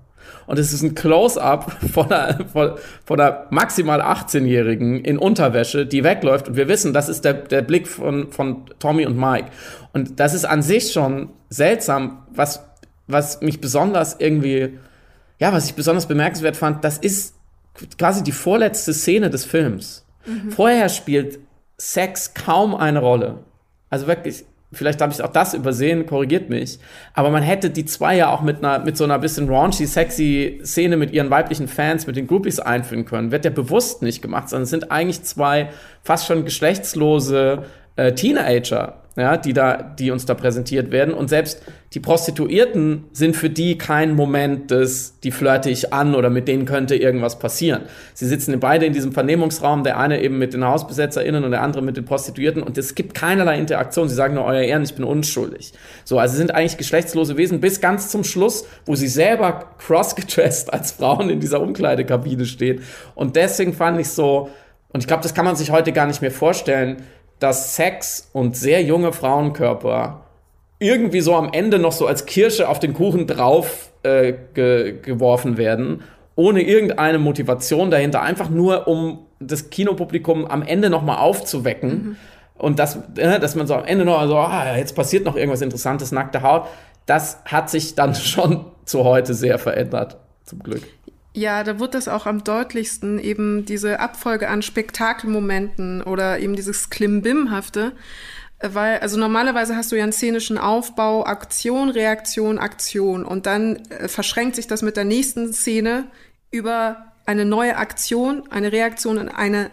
[0.47, 2.73] Und es ist ein Close-up von einer, von,
[3.07, 6.49] von einer maximal 18-Jährigen in Unterwäsche, die wegläuft.
[6.49, 9.49] Und wir wissen, das ist der, der Blick von, von Tommy und Mike.
[9.95, 12.67] Und das ist an sich schon seltsam, was,
[13.07, 14.79] was mich besonders irgendwie,
[15.39, 17.40] ja, was ich besonders bemerkenswert fand, das ist
[17.99, 20.05] quasi die vorletzte Szene des Films.
[20.51, 21.39] Vorher spielt
[21.79, 23.39] Sex kaum eine Rolle.
[23.89, 26.79] Also wirklich, vielleicht habe ich auch das übersehen, korrigiert mich.
[27.15, 30.61] Aber man hätte die zwei ja auch mit einer, mit so einer bisschen raunchy, sexy
[30.63, 33.33] Szene mit ihren weiblichen Fans, mit den Groupies einführen können.
[33.33, 35.71] Wird ja bewusst nicht gemacht, sondern es sind eigentlich zwei
[36.03, 37.65] fast schon geschlechtslose
[37.97, 41.15] äh, Teenager, ja, die da, die uns da präsentiert werden.
[41.15, 46.31] Und selbst die Prostituierten sind für die kein Moment des, die flirte ich an oder
[46.31, 47.83] mit denen könnte irgendwas passieren.
[48.15, 51.83] Sie sitzen beide in diesem Vernehmungsraum, der eine eben mit den HausbesetzerInnen und der andere
[51.83, 54.09] mit den Prostituierten und es gibt keinerlei Interaktion.
[54.09, 55.73] Sie sagen nur, euer Ehren, ich bin unschuldig.
[56.05, 60.73] So, also sie sind eigentlich geschlechtslose Wesen bis ganz zum Schluss, wo sie selber crossgedressed
[60.73, 62.83] als Frauen in dieser Umkleidekabine stehen.
[63.17, 64.51] Und deswegen fand ich so,
[64.93, 67.03] und ich glaube, das kann man sich heute gar nicht mehr vorstellen,
[67.41, 70.21] dass Sex und sehr junge Frauenkörper
[70.79, 75.57] irgendwie so am Ende noch so als Kirsche auf den Kuchen drauf äh, ge geworfen
[75.57, 76.03] werden,
[76.37, 82.17] ohne irgendeine Motivation dahinter, einfach nur um das Kinopublikum am Ende noch mal aufzuwecken
[82.61, 85.63] und das, äh, dass man so am Ende noch so, ah, jetzt passiert noch irgendwas
[85.63, 86.67] Interessantes, nackte Haut,
[87.07, 90.83] das hat sich dann schon zu heute sehr verändert, zum Glück.
[91.33, 96.91] Ja, da wird das auch am deutlichsten, eben diese Abfolge an Spektakelmomenten oder eben dieses
[96.91, 97.93] Klimbimhafte.
[98.63, 103.25] Weil, also normalerweise hast du ja einen szenischen Aufbau, Aktion, Reaktion, Aktion.
[103.25, 106.11] Und dann äh, verschränkt sich das mit der nächsten Szene
[106.51, 109.71] über eine neue Aktion, eine Reaktion und eine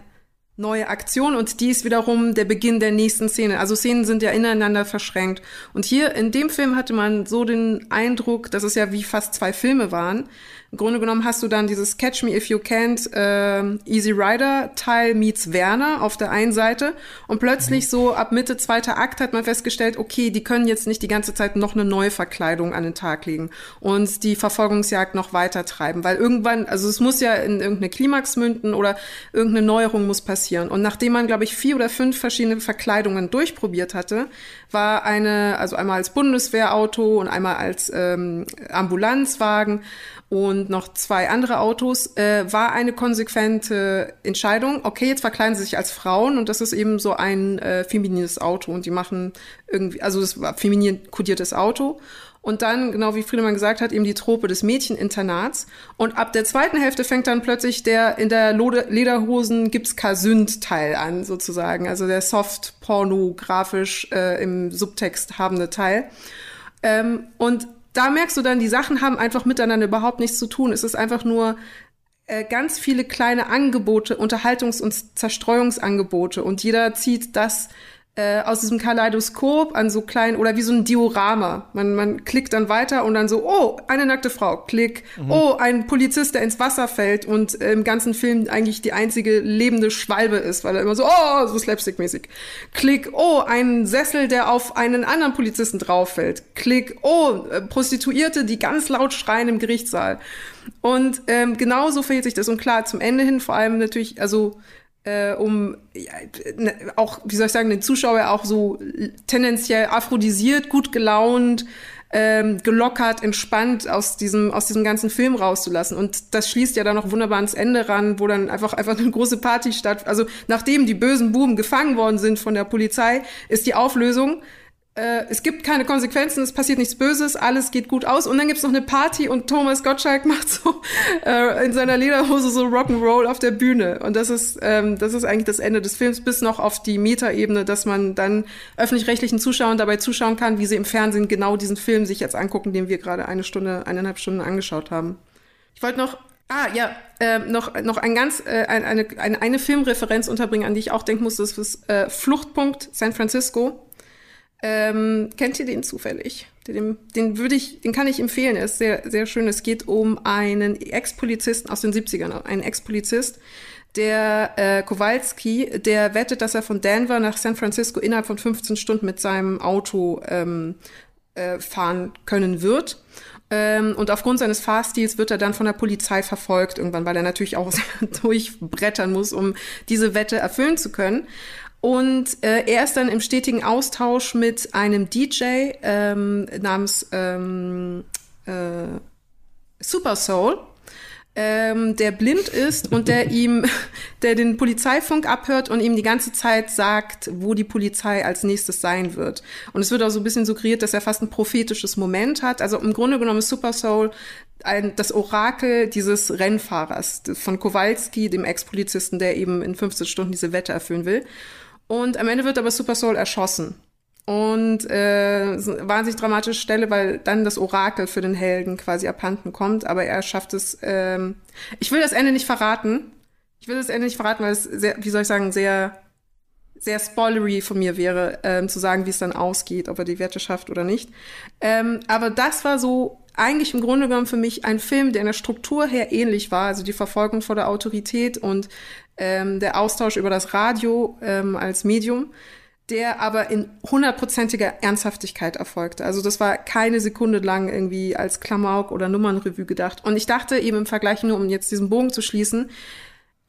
[0.58, 3.60] neue Aktion und die ist wiederum der Beginn der nächsten Szene.
[3.60, 5.44] Also Szenen sind ja ineinander verschränkt.
[5.74, 9.36] Und hier in dem Film hatte man so den Eindruck, dass es ja wie fast
[9.36, 10.28] zwei Filme waren.
[10.70, 14.72] Im Grunde genommen hast du dann dieses Catch Me If You Can't äh, Easy Rider
[14.76, 16.94] Teil meets Werner auf der einen Seite.
[17.28, 21.02] Und plötzlich so ab Mitte zweiter Akt hat man festgestellt, okay, die können jetzt nicht
[21.02, 23.50] die ganze Zeit noch eine neue Verkleidung an den Tag legen
[23.80, 28.36] und die Verfolgungsjagd noch weiter treiben, weil irgendwann, also es muss ja in irgendeine Klimax
[28.36, 28.98] münden oder
[29.32, 30.68] irgendeine Neuerung muss passieren.
[30.68, 34.28] Und nachdem man, glaube ich, vier oder fünf verschiedene Verkleidungen durchprobiert hatte,
[34.72, 39.84] war eine, also einmal als Bundeswehrauto und einmal als ähm, Ambulanzwagen
[40.30, 44.82] und noch zwei andere Autos, äh, war eine konsequente Entscheidung.
[44.84, 48.40] Okay, jetzt verkleiden sie sich als Frauen und das ist eben so ein äh, feminines
[48.40, 49.32] Auto und die machen
[49.72, 52.00] irgendwie, also das war feminin kodiertes Auto.
[52.42, 55.68] Und dann, genau wie Friedemann gesagt hat, eben die Trope des Mädcheninternats.
[55.98, 61.26] Und ab der zweiten Hälfte fängt dann plötzlich der in der Lederhosen gibt's Kasünd-Teil an,
[61.26, 61.90] sozusagen.
[61.90, 66.10] Also der soft-pornografisch äh, im Subtext habende Teil.
[66.84, 67.68] Ähm, und
[67.98, 70.72] da merkst du dann, die Sachen haben einfach miteinander überhaupt nichts zu tun.
[70.72, 71.58] Es ist einfach nur
[72.28, 76.44] äh, ganz viele kleine Angebote, Unterhaltungs- und Zerstreuungsangebote.
[76.44, 77.70] Und jeder zieht das
[78.18, 81.68] äh, aus diesem Kaleidoskop an so kleinen oder wie so ein Diorama.
[81.74, 85.04] Man, man klickt dann weiter und dann so, oh, eine nackte Frau, klick.
[85.30, 89.40] Oh, ein Polizist, der ins Wasser fällt und äh, im ganzen Film eigentlich die einzige
[89.40, 92.24] lebende Schwalbe ist, weil er immer so, oh, so slapstick-mäßig.
[92.74, 96.56] Klick, oh, ein Sessel, der auf einen anderen Polizisten drauffällt.
[96.56, 100.20] Klick, oh, äh, Prostituierte, die ganz laut schreien im Gerichtssaal.
[100.82, 102.50] Und ähm, genauso verhält sich das.
[102.50, 104.60] Und klar, zum Ende hin vor allem natürlich, also
[105.08, 106.12] äh, um ja,
[106.58, 108.78] ne, auch, wie soll ich sagen, den Zuschauer auch so
[109.26, 111.66] tendenziell aphrodisiert, gut gelaunt,
[112.12, 115.98] ähm, gelockert, entspannt aus diesem, aus diesem ganzen Film rauszulassen.
[115.98, 119.12] Und das schließt ja dann noch wunderbar ans Ende ran, wo dann einfach, einfach eine
[119.12, 120.08] große Party statt.
[120.08, 124.42] Also nachdem die bösen Buben gefangen worden sind von der Polizei, ist die Auflösung,
[124.98, 128.28] äh, es gibt keine Konsequenzen, es passiert nichts Böses, alles geht gut aus.
[128.28, 130.82] Und dann gibt's noch eine Party und Thomas Gottschalk macht so
[131.26, 134.00] äh, in seiner Lederhose so Rock'n'Roll auf der Bühne.
[134.00, 136.98] Und das ist, ähm, das ist eigentlich das Ende des Films, bis noch auf die
[136.98, 138.46] Metaebene, dass man dann
[138.76, 142.74] öffentlich-rechtlichen Zuschauern dabei zuschauen kann, wie sie im Fernsehen genau diesen Film sich jetzt angucken,
[142.74, 145.18] den wir gerade eine Stunde, eineinhalb Stunden angeschaut haben.
[145.76, 146.18] Ich wollte noch
[146.50, 150.80] Ah, ja, äh, noch, noch ein ganz, äh, eine, eine, eine Filmreferenz unterbringen, an die
[150.80, 153.87] ich auch denken muss, das ist äh, Fluchtpunkt San Francisco.
[154.64, 156.48] Ähm, kennt ihr den zufällig?
[156.68, 158.56] Den, den würde ich, den kann ich empfehlen.
[158.56, 159.48] Er ist sehr, sehr schön.
[159.48, 163.40] Es geht um einen Ex-Polizisten aus den 70ern, einen Ex-Polizist,
[163.96, 168.76] der äh, Kowalski, der wettet, dass er von Denver nach San Francisco innerhalb von 15
[168.76, 170.76] Stunden mit seinem Auto ähm,
[171.36, 173.02] äh, fahren können wird.
[173.50, 177.24] Ähm, und aufgrund seines Fahrstils wird er dann von der Polizei verfolgt irgendwann, weil er
[177.24, 177.72] natürlich auch
[178.22, 179.56] durchbrettern muss, um
[179.88, 181.28] diese Wette erfüllen zu können.
[181.80, 188.04] Und äh, er ist dann im stetigen Austausch mit einem DJ ähm, namens ähm,
[188.46, 189.00] äh,
[189.80, 190.58] Super Soul
[191.38, 193.64] ähm, der blind ist und der ihm,
[194.24, 198.82] der den Polizeifunk abhört und ihm die ganze Zeit sagt, wo die Polizei als nächstes
[198.82, 199.44] sein wird.
[199.72, 202.62] Und es wird auch so ein bisschen suggeriert, dass er fast ein prophetisches Moment hat.
[202.62, 204.10] Also im Grunde genommen ist Super Soul
[204.64, 210.52] ein, das Orakel dieses Rennfahrers von Kowalski, dem Ex-Polizisten, der eben in 15 Stunden diese
[210.52, 211.24] Wette erfüllen will.
[211.88, 213.76] Und am Ende wird aber Super Soul erschossen.
[214.26, 215.56] Und äh,
[215.88, 220.22] wahnsinnig dramatische Stelle, weil dann das Orakel für den Helden quasi abhanden kommt, aber er
[220.22, 220.78] schafft es.
[220.82, 221.36] Ähm,
[221.80, 223.12] ich will das Ende nicht verraten.
[223.62, 225.98] Ich will das Ende nicht verraten, weil es sehr, wie soll ich sagen, sehr,
[226.78, 230.20] sehr spoilery von mir wäre, ähm, zu sagen, wie es dann ausgeht, ob er die
[230.20, 231.10] Werte schafft oder nicht.
[231.62, 235.28] Ähm, aber das war so eigentlich im Grunde genommen für mich ein Film, der in
[235.28, 238.68] der Struktur her ähnlich war, also die Verfolgung vor der Autorität und
[239.18, 242.32] ähm, der Austausch über das Radio ähm, als Medium
[242.90, 246.06] der aber in hundertprozentiger Ernsthaftigkeit erfolgte.
[246.06, 250.06] Also das war keine Sekunde lang irgendwie als Klamauk oder Nummernrevue gedacht.
[250.06, 252.70] Und ich dachte eben im Vergleich nur, um jetzt diesen Bogen zu schließen,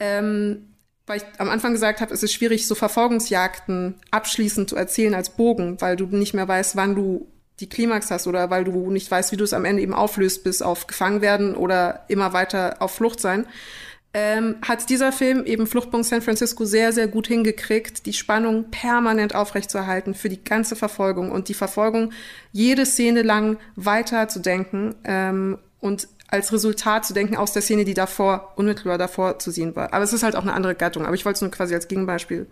[0.00, 0.74] ähm,
[1.06, 5.30] weil ich am Anfang gesagt habe, es ist schwierig, so Verfolgungsjagden abschließend zu erzählen als
[5.30, 7.28] Bogen, weil du nicht mehr weißt, wann du
[7.60, 10.44] die Klimax hast oder weil du nicht weißt, wie du es am Ende eben auflöst,
[10.44, 13.46] bis auf gefangen werden oder immer weiter auf Flucht sein
[14.20, 19.34] ähm, hat dieser Film eben Fluchtpunkt San Francisco sehr, sehr gut hingekriegt, die Spannung permanent
[19.34, 22.12] aufrechtzuerhalten für die ganze Verfolgung und die Verfolgung
[22.50, 28.54] jede Szene lang weiterzudenken ähm, und als Resultat zu denken aus der Szene, die davor,
[28.56, 29.94] unmittelbar davor zu sehen war.
[29.94, 31.06] Aber es ist halt auch eine andere Gattung.
[31.06, 32.46] Aber ich wollte es nur quasi als Gegenbeispiel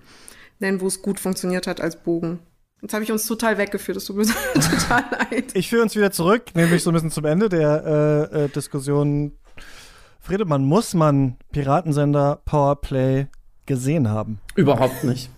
[0.61, 2.39] nennen, wo es gut funktioniert hat als Bogen.
[2.81, 5.51] Jetzt habe ich uns total weggeführt, das tut mir total leid.
[5.55, 9.33] Ich führe uns wieder zurück, nämlich so ein bisschen zum Ende der äh, äh, Diskussion
[10.27, 13.29] Friedemann, muss man Piratensender Powerplay
[13.65, 14.41] gesehen haben?
[14.57, 15.31] Überhaupt nicht.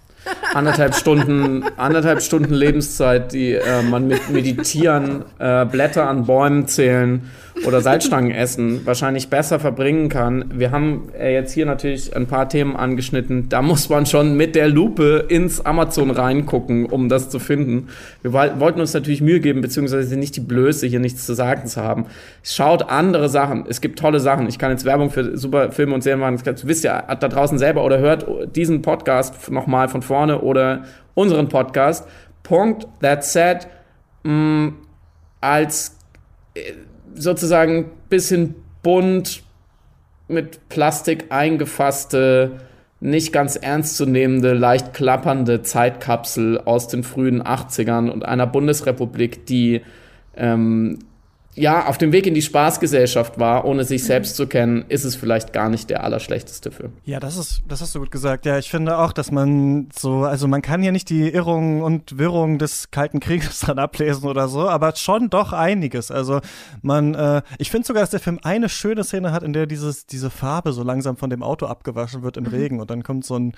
[0.54, 7.30] Anderthalb Stunden, anderthalb Stunden Lebenszeit, die äh, man mit Meditieren, äh, Blätter an Bäumen zählen
[7.66, 10.46] oder Salzstangen essen wahrscheinlich besser verbringen kann.
[10.54, 13.48] Wir haben äh, jetzt hier natürlich ein paar Themen angeschnitten.
[13.48, 17.88] Da muss man schon mit der Lupe ins Amazon reingucken, um das zu finden.
[18.22, 21.82] Wir wollten uns natürlich Mühe geben, beziehungsweise nicht die Blöße, hier nichts zu sagen zu
[21.82, 22.06] haben.
[22.42, 23.64] Schaut andere Sachen.
[23.68, 24.48] Es gibt tolle Sachen.
[24.48, 26.40] Ich kann jetzt Werbung für super Filme und Serien machen.
[26.44, 30.84] Das wisst ihr da draußen selber oder hört diesen Podcast nochmal von vorne oder
[31.14, 32.06] unseren Podcast.
[32.42, 33.68] Punkt, that said,
[34.22, 34.76] mh, mm,
[35.40, 35.96] als
[36.54, 36.72] äh,
[37.20, 39.42] sozusagen bisschen bunt
[40.28, 42.60] mit Plastik eingefasste,
[43.00, 49.82] nicht ganz ernstzunehmende, leicht klappernde Zeitkapsel aus den frühen 80ern und einer Bundesrepublik, die
[50.36, 50.98] ähm,
[51.58, 55.16] ja, auf dem Weg in die Spaßgesellschaft war, ohne sich selbst zu kennen, ist es
[55.16, 56.92] vielleicht gar nicht der allerschlechteste Film.
[57.04, 58.46] Ja, das ist, das hast du gut gesagt.
[58.46, 62.18] Ja, ich finde auch, dass man so, also man kann hier nicht die Irrungen und
[62.18, 66.10] Wirrungen des Kalten Krieges dran ablesen oder so, aber schon doch einiges.
[66.10, 66.40] Also
[66.82, 70.06] man, äh, ich finde sogar, dass der Film eine schöne Szene hat, in der dieses,
[70.06, 72.50] diese Farbe so langsam von dem Auto abgewaschen wird im mhm.
[72.50, 73.52] Regen und dann kommt so ein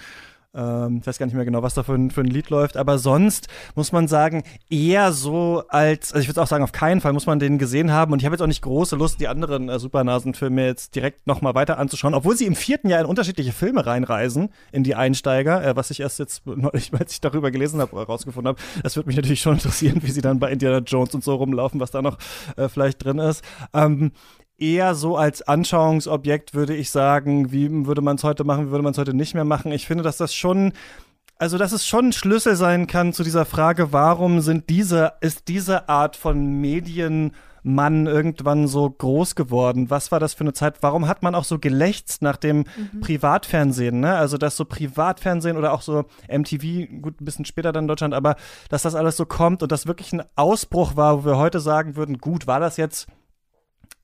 [0.55, 2.77] ähm, ich weiß gar nicht mehr genau, was da für ein, für ein Lied läuft,
[2.77, 7.01] aber sonst muss man sagen, eher so als, also ich würde auch sagen, auf keinen
[7.01, 9.29] Fall muss man den gesehen haben und ich habe jetzt auch nicht große Lust, die
[9.29, 13.53] anderen äh, Supernasen-Filme jetzt direkt nochmal weiter anzuschauen, obwohl sie im vierten Jahr in unterschiedliche
[13.53, 17.81] Filme reinreisen, in die Einsteiger, äh, was ich erst jetzt neulich, als ich darüber gelesen
[17.81, 18.61] habe, herausgefunden habe.
[18.83, 21.81] Das würde mich natürlich schon interessieren, wie sie dann bei Indiana Jones und so rumlaufen,
[21.81, 22.19] was da noch
[22.57, 23.45] äh, vielleicht drin ist.
[23.73, 24.13] Ähm,
[24.61, 28.85] eher so als Anschauungsobjekt, würde ich sagen, wie würde man es heute machen, wie würde
[28.85, 29.73] man es heute nicht mehr machen.
[29.73, 30.73] Ich finde, dass das schon
[31.41, 35.49] also, dass es schon ein Schlüssel sein kann zu dieser Frage, warum sind diese, ist
[35.49, 39.89] diese Art von Medienmann irgendwann so groß geworden?
[39.89, 40.83] Was war das für eine Zeit?
[40.83, 43.01] Warum hat man auch so gelächzt nach dem mhm.
[43.01, 44.17] Privatfernsehen, ne?
[44.17, 48.13] Also, dass so Privatfernsehen oder auch so MTV, gut, ein bisschen später dann in Deutschland,
[48.13, 48.37] aber
[48.69, 51.97] dass das alles so kommt und das wirklich ein Ausbruch war, wo wir heute sagen
[51.97, 53.07] würden, gut, war das jetzt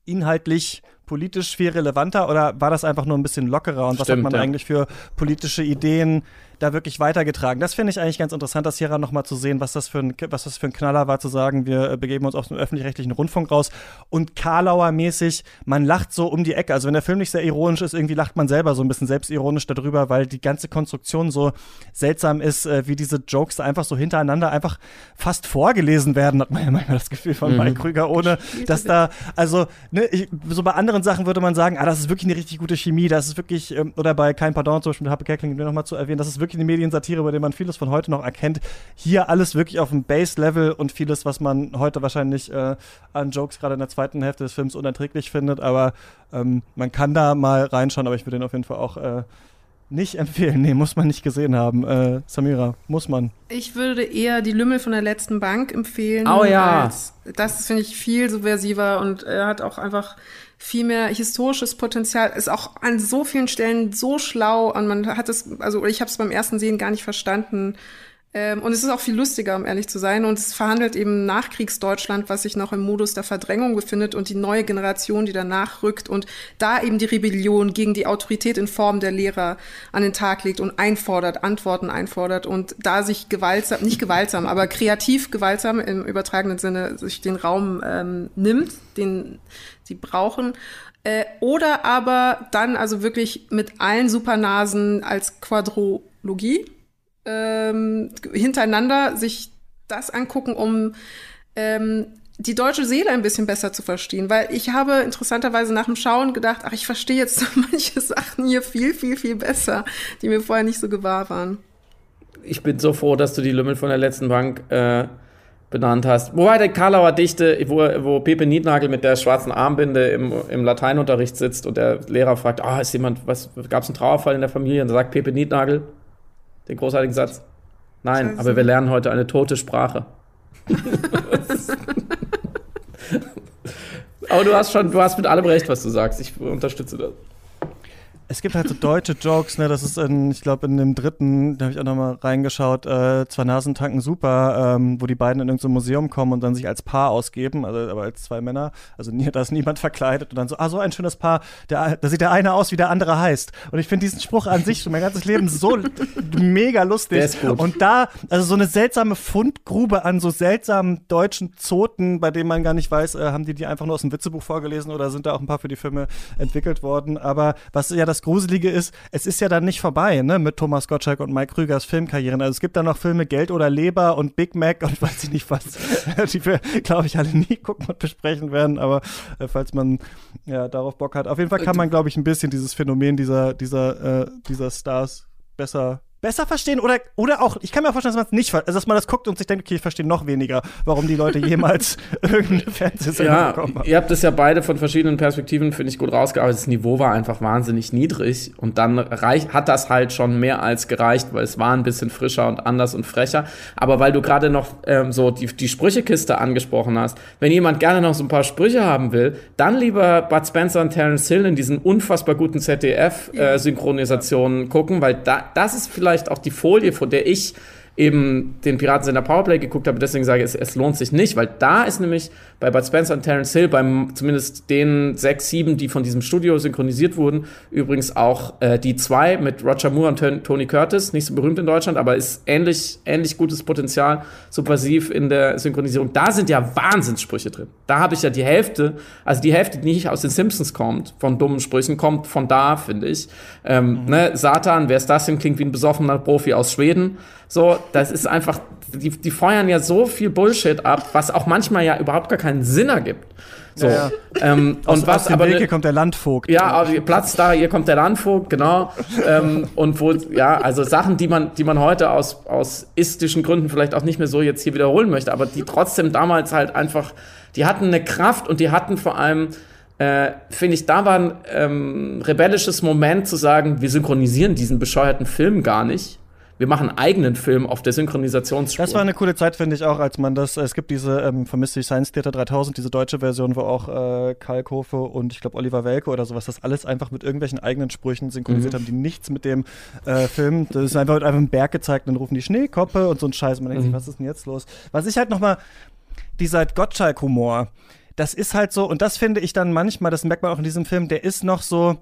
[0.07, 4.09] inhaltlich politisch viel relevanter oder war das einfach nur ein bisschen lockerer und Stimmt, was
[4.09, 4.41] hat man ja.
[4.41, 6.23] eigentlich für politische Ideen
[6.59, 7.59] da wirklich weitergetragen.
[7.59, 10.13] Das finde ich eigentlich ganz interessant, das hier nochmal zu sehen, was das, für ein,
[10.29, 13.11] was das für ein Knaller war, zu sagen, wir äh, begeben uns auf den öffentlich-rechtlichen
[13.11, 13.69] Rundfunk raus.
[14.09, 16.73] Und Karlauer-mäßig, man lacht so um die Ecke.
[16.73, 19.07] Also wenn der Film nicht sehr ironisch ist, irgendwie lacht man selber so ein bisschen
[19.07, 21.51] selbstironisch darüber, weil die ganze Konstruktion so
[21.93, 24.79] seltsam ist, äh, wie diese Jokes da einfach so hintereinander einfach
[25.15, 27.57] fast vorgelesen werden, hat man ja manchmal das Gefühl von mhm.
[27.57, 31.77] Mike Krüger, ohne dass da, also, ne, ich, so bei anderen Sachen würde man sagen,
[31.77, 34.53] ah, das ist wirklich eine richtig gute Chemie, das ist wirklich, ähm, oder bei Kein
[34.53, 37.31] Pardon zum Beispiel mit Happe Kerkling, nochmal zu erwähnen, das ist wirklich eine Mediensatire, bei
[37.31, 38.59] der man vieles von heute noch erkennt.
[38.95, 42.75] Hier alles wirklich auf dem Base-Level und vieles, was man heute wahrscheinlich äh,
[43.13, 45.93] an Jokes gerade in der zweiten Hälfte des Films unerträglich findet, aber
[46.33, 49.23] ähm, man kann da mal reinschauen, aber ich würde den auf jeden Fall auch äh,
[49.89, 50.61] nicht empfehlen.
[50.61, 51.85] Nee, muss man nicht gesehen haben.
[51.87, 53.31] Äh, Samira, muss man.
[53.49, 56.27] Ich würde eher die Lümmel von der letzten Bank empfehlen.
[56.27, 56.89] Oh ja.
[57.35, 60.17] das finde ich viel subversiver und er hat auch einfach
[60.57, 65.29] viel mehr historisches Potenzial, ist auch an so vielen Stellen so schlau und man hat
[65.29, 67.75] es, also ich habe es beim ersten Sehen gar nicht verstanden.
[68.37, 70.23] Ähm, und es ist auch viel lustiger, um ehrlich zu sein.
[70.23, 74.35] Und es verhandelt eben Nachkriegsdeutschland, was sich noch im Modus der Verdrängung befindet und die
[74.35, 76.27] neue Generation, die danach rückt und
[76.59, 79.57] da eben die Rebellion gegen die Autorität in Form der Lehrer
[79.91, 84.67] an den Tag legt und einfordert, Antworten einfordert und da sich gewaltsam, nicht gewaltsam, aber
[84.67, 89.39] kreativ gewaltsam im übertragenen Sinne sich den Raum ähm, nimmt, den
[89.83, 90.53] sie brauchen.
[91.03, 96.65] Äh, oder aber dann also wirklich mit allen Supernasen als Quadrologie
[97.27, 99.51] ähm, hintereinander sich
[99.87, 100.95] das angucken, um
[101.55, 102.07] ähm,
[102.39, 106.33] die deutsche Seele ein bisschen besser zu verstehen, weil ich habe interessanterweise nach dem Schauen
[106.33, 109.85] gedacht, ach, ich verstehe jetzt manche Sachen hier viel, viel, viel besser,
[110.21, 111.57] die mir vorher nicht so gewahr waren.
[112.43, 115.07] Ich bin so froh, dass du die Lümmel von der letzten Bank äh,
[115.69, 116.37] benannt hast.
[116.37, 121.35] Wobei der Karlauer Dichte, wo, wo Pepe Niednagel mit der schwarzen Armbinde im, im Lateinunterricht
[121.35, 124.49] sitzt und der Lehrer fragt, ah, ist jemand, was, gab es einen Trauerfall in der
[124.49, 124.83] Familie?
[124.83, 125.81] Und da sagt Pepe Niednagel
[126.67, 127.41] den großartigen Satz.
[128.03, 128.39] Nein, Scheiße.
[128.39, 130.05] aber wir lernen heute eine tote Sprache.
[134.29, 136.19] aber du hast schon, du hast mit allem recht, was du sagst.
[136.19, 137.11] Ich unterstütze das
[138.29, 139.69] es gibt halt so deutsche Jokes, ne?
[139.69, 143.25] Das ist in, ich glaube, in dem dritten, da habe ich auch nochmal reingeschaut, äh,
[143.27, 146.81] zwei Nasentanken super, ähm, wo die beiden in irgendein Museum kommen und dann sich als
[146.81, 148.71] Paar ausgeben, also aber als zwei Männer.
[148.97, 152.09] Also da ist niemand verkleidet und dann so, ah, so ein schönes Paar, der, da
[152.09, 153.51] sieht der eine aus, wie der andere heißt.
[153.71, 155.77] Und ich finde diesen Spruch an sich schon mein ganzes Leben so
[156.37, 157.37] mega lustig.
[157.43, 162.63] Und da, also so eine seltsame Fundgrube an so seltsamen deutschen Zoten, bei denen man
[162.63, 165.25] gar nicht weiß, äh, haben die die einfach nur aus dem Witzebuch vorgelesen oder sind
[165.25, 166.07] da auch ein paar für die Filme
[166.37, 167.17] entwickelt worden.
[167.17, 170.57] Aber was ja das das Gruselige ist, es ist ja dann nicht vorbei, ne, mit
[170.57, 172.41] Thomas Gottschalk und Mike Krügers Filmkarrieren.
[172.41, 175.31] Also es gibt da noch Filme Geld oder Leber und Big Mac und weiß ich
[175.31, 175.63] nicht was,
[176.33, 179.01] die wir, glaube ich, alle nie gucken und besprechen werden, aber
[179.37, 179.99] äh, falls man
[180.45, 181.27] ja darauf Bock hat.
[181.27, 184.71] Auf jeden Fall kann man, glaube ich, ein bisschen dieses Phänomen dieser, dieser, äh, dieser
[184.71, 188.31] Stars besser besser verstehen oder, oder auch, ich kann mir auch vorstellen, dass man es
[188.31, 191.07] nicht, also dass man das guckt und sich denkt, okay, ich verstehe noch weniger, warum
[191.07, 193.87] die Leute jemals irgendeine Fernsehsendung ja, bekommen haben.
[193.87, 196.59] Ihr habt das ja beide von verschiedenen Perspektiven, finde ich, gut rausgearbeitet.
[196.59, 200.87] Das Niveau war einfach wahnsinnig niedrig und dann reich, hat das halt schon mehr als
[200.87, 203.45] gereicht, weil es war ein bisschen frischer und anders und frecher.
[203.75, 208.01] Aber weil du gerade noch ähm, so die, die Sprüchekiste angesprochen hast, wenn jemand gerne
[208.01, 211.55] noch so ein paar Sprüche haben will, dann lieber Bud Spencer und Terence Hill in
[211.55, 216.93] diesen unfassbar guten ZDF-Synchronisationen äh, gucken, weil da, das ist vielleicht vielleicht auch die Folie,
[216.93, 217.53] von der ich
[217.97, 221.49] eben den Piratensender Powerplay geguckt habe, deswegen sage ich, es, es, lohnt sich nicht, weil
[221.57, 222.29] da ist nämlich
[222.59, 226.59] bei Bud Spencer und Terence Hill, beim zumindest den sechs, sieben, die von diesem Studio
[226.59, 231.33] synchronisiert wurden, übrigens auch äh, die zwei mit Roger Moore und Tony Curtis, nicht so
[231.33, 234.21] berühmt in Deutschland, aber ist ähnlich, ähnlich gutes Potenzial,
[234.51, 236.13] subversiv in der Synchronisierung.
[236.13, 237.67] Da sind ja Wahnsinnssprüche drin.
[237.87, 241.15] Da habe ich ja die Hälfte, also die Hälfte, die nicht aus den Simpsons kommt,
[241.17, 243.27] von dummen Sprüchen, kommt von da, finde ich.
[243.65, 244.05] Ähm, mhm.
[244.05, 245.39] ne, Satan, wer ist das denn?
[245.39, 247.17] Klingt wie ein besoffener Profi aus Schweden.
[247.47, 248.59] So, das ist einfach,
[248.93, 252.63] die, die feuern ja so viel Bullshit ab, was auch manchmal ja überhaupt gar keinen
[252.63, 253.25] Sinn ergibt.
[253.75, 254.53] So, ja, ja.
[254.53, 256.49] Ähm, aus, und was aus dem aber hier kommt der Landvogt.
[256.49, 258.91] Ja, Platz da, hier kommt der Landvogt, genau.
[259.25, 263.69] ähm, und wo, ja, also Sachen, die man, die man heute aus, aus istischen Gründen
[263.69, 267.13] vielleicht auch nicht mehr so jetzt hier wiederholen möchte, aber die trotzdem damals halt einfach,
[267.55, 269.49] die hatten eine Kraft und die hatten vor allem,
[269.99, 275.27] äh, finde ich, da war ein ähm, rebellisches Moment zu sagen, wir synchronisieren diesen bescheuerten
[275.27, 276.17] Film gar nicht
[276.57, 278.85] wir machen einen eigenen Film auf der Synchronisationsspur.
[278.85, 281.45] Das war eine coole Zeit, finde ich auch, als man das, es gibt diese, ähm,
[281.45, 283.89] vermisst sich Science Theater 3000, diese deutsche Version, wo auch
[284.29, 287.89] äh, Kalkofe und ich glaube Oliver Welke oder sowas, das alles einfach mit irgendwelchen eigenen
[287.89, 288.77] Sprüchen synchronisiert mhm.
[288.77, 289.65] haben, die nichts mit dem
[290.05, 293.19] äh, Film, das ist einfach, wird einfach ein Berg gezeigt, dann rufen die Schneekoppe und
[293.19, 293.61] so ein Scheiß.
[293.61, 293.87] Man denkt mhm.
[293.87, 294.65] sich, was ist denn jetzt los?
[294.91, 295.57] Was ich halt nochmal,
[296.39, 297.69] dieser Gottschalk-Humor,
[298.15, 300.63] das ist halt so, und das finde ich dann manchmal, das merkt man auch in
[300.63, 301.97] diesem Film, der ist noch so,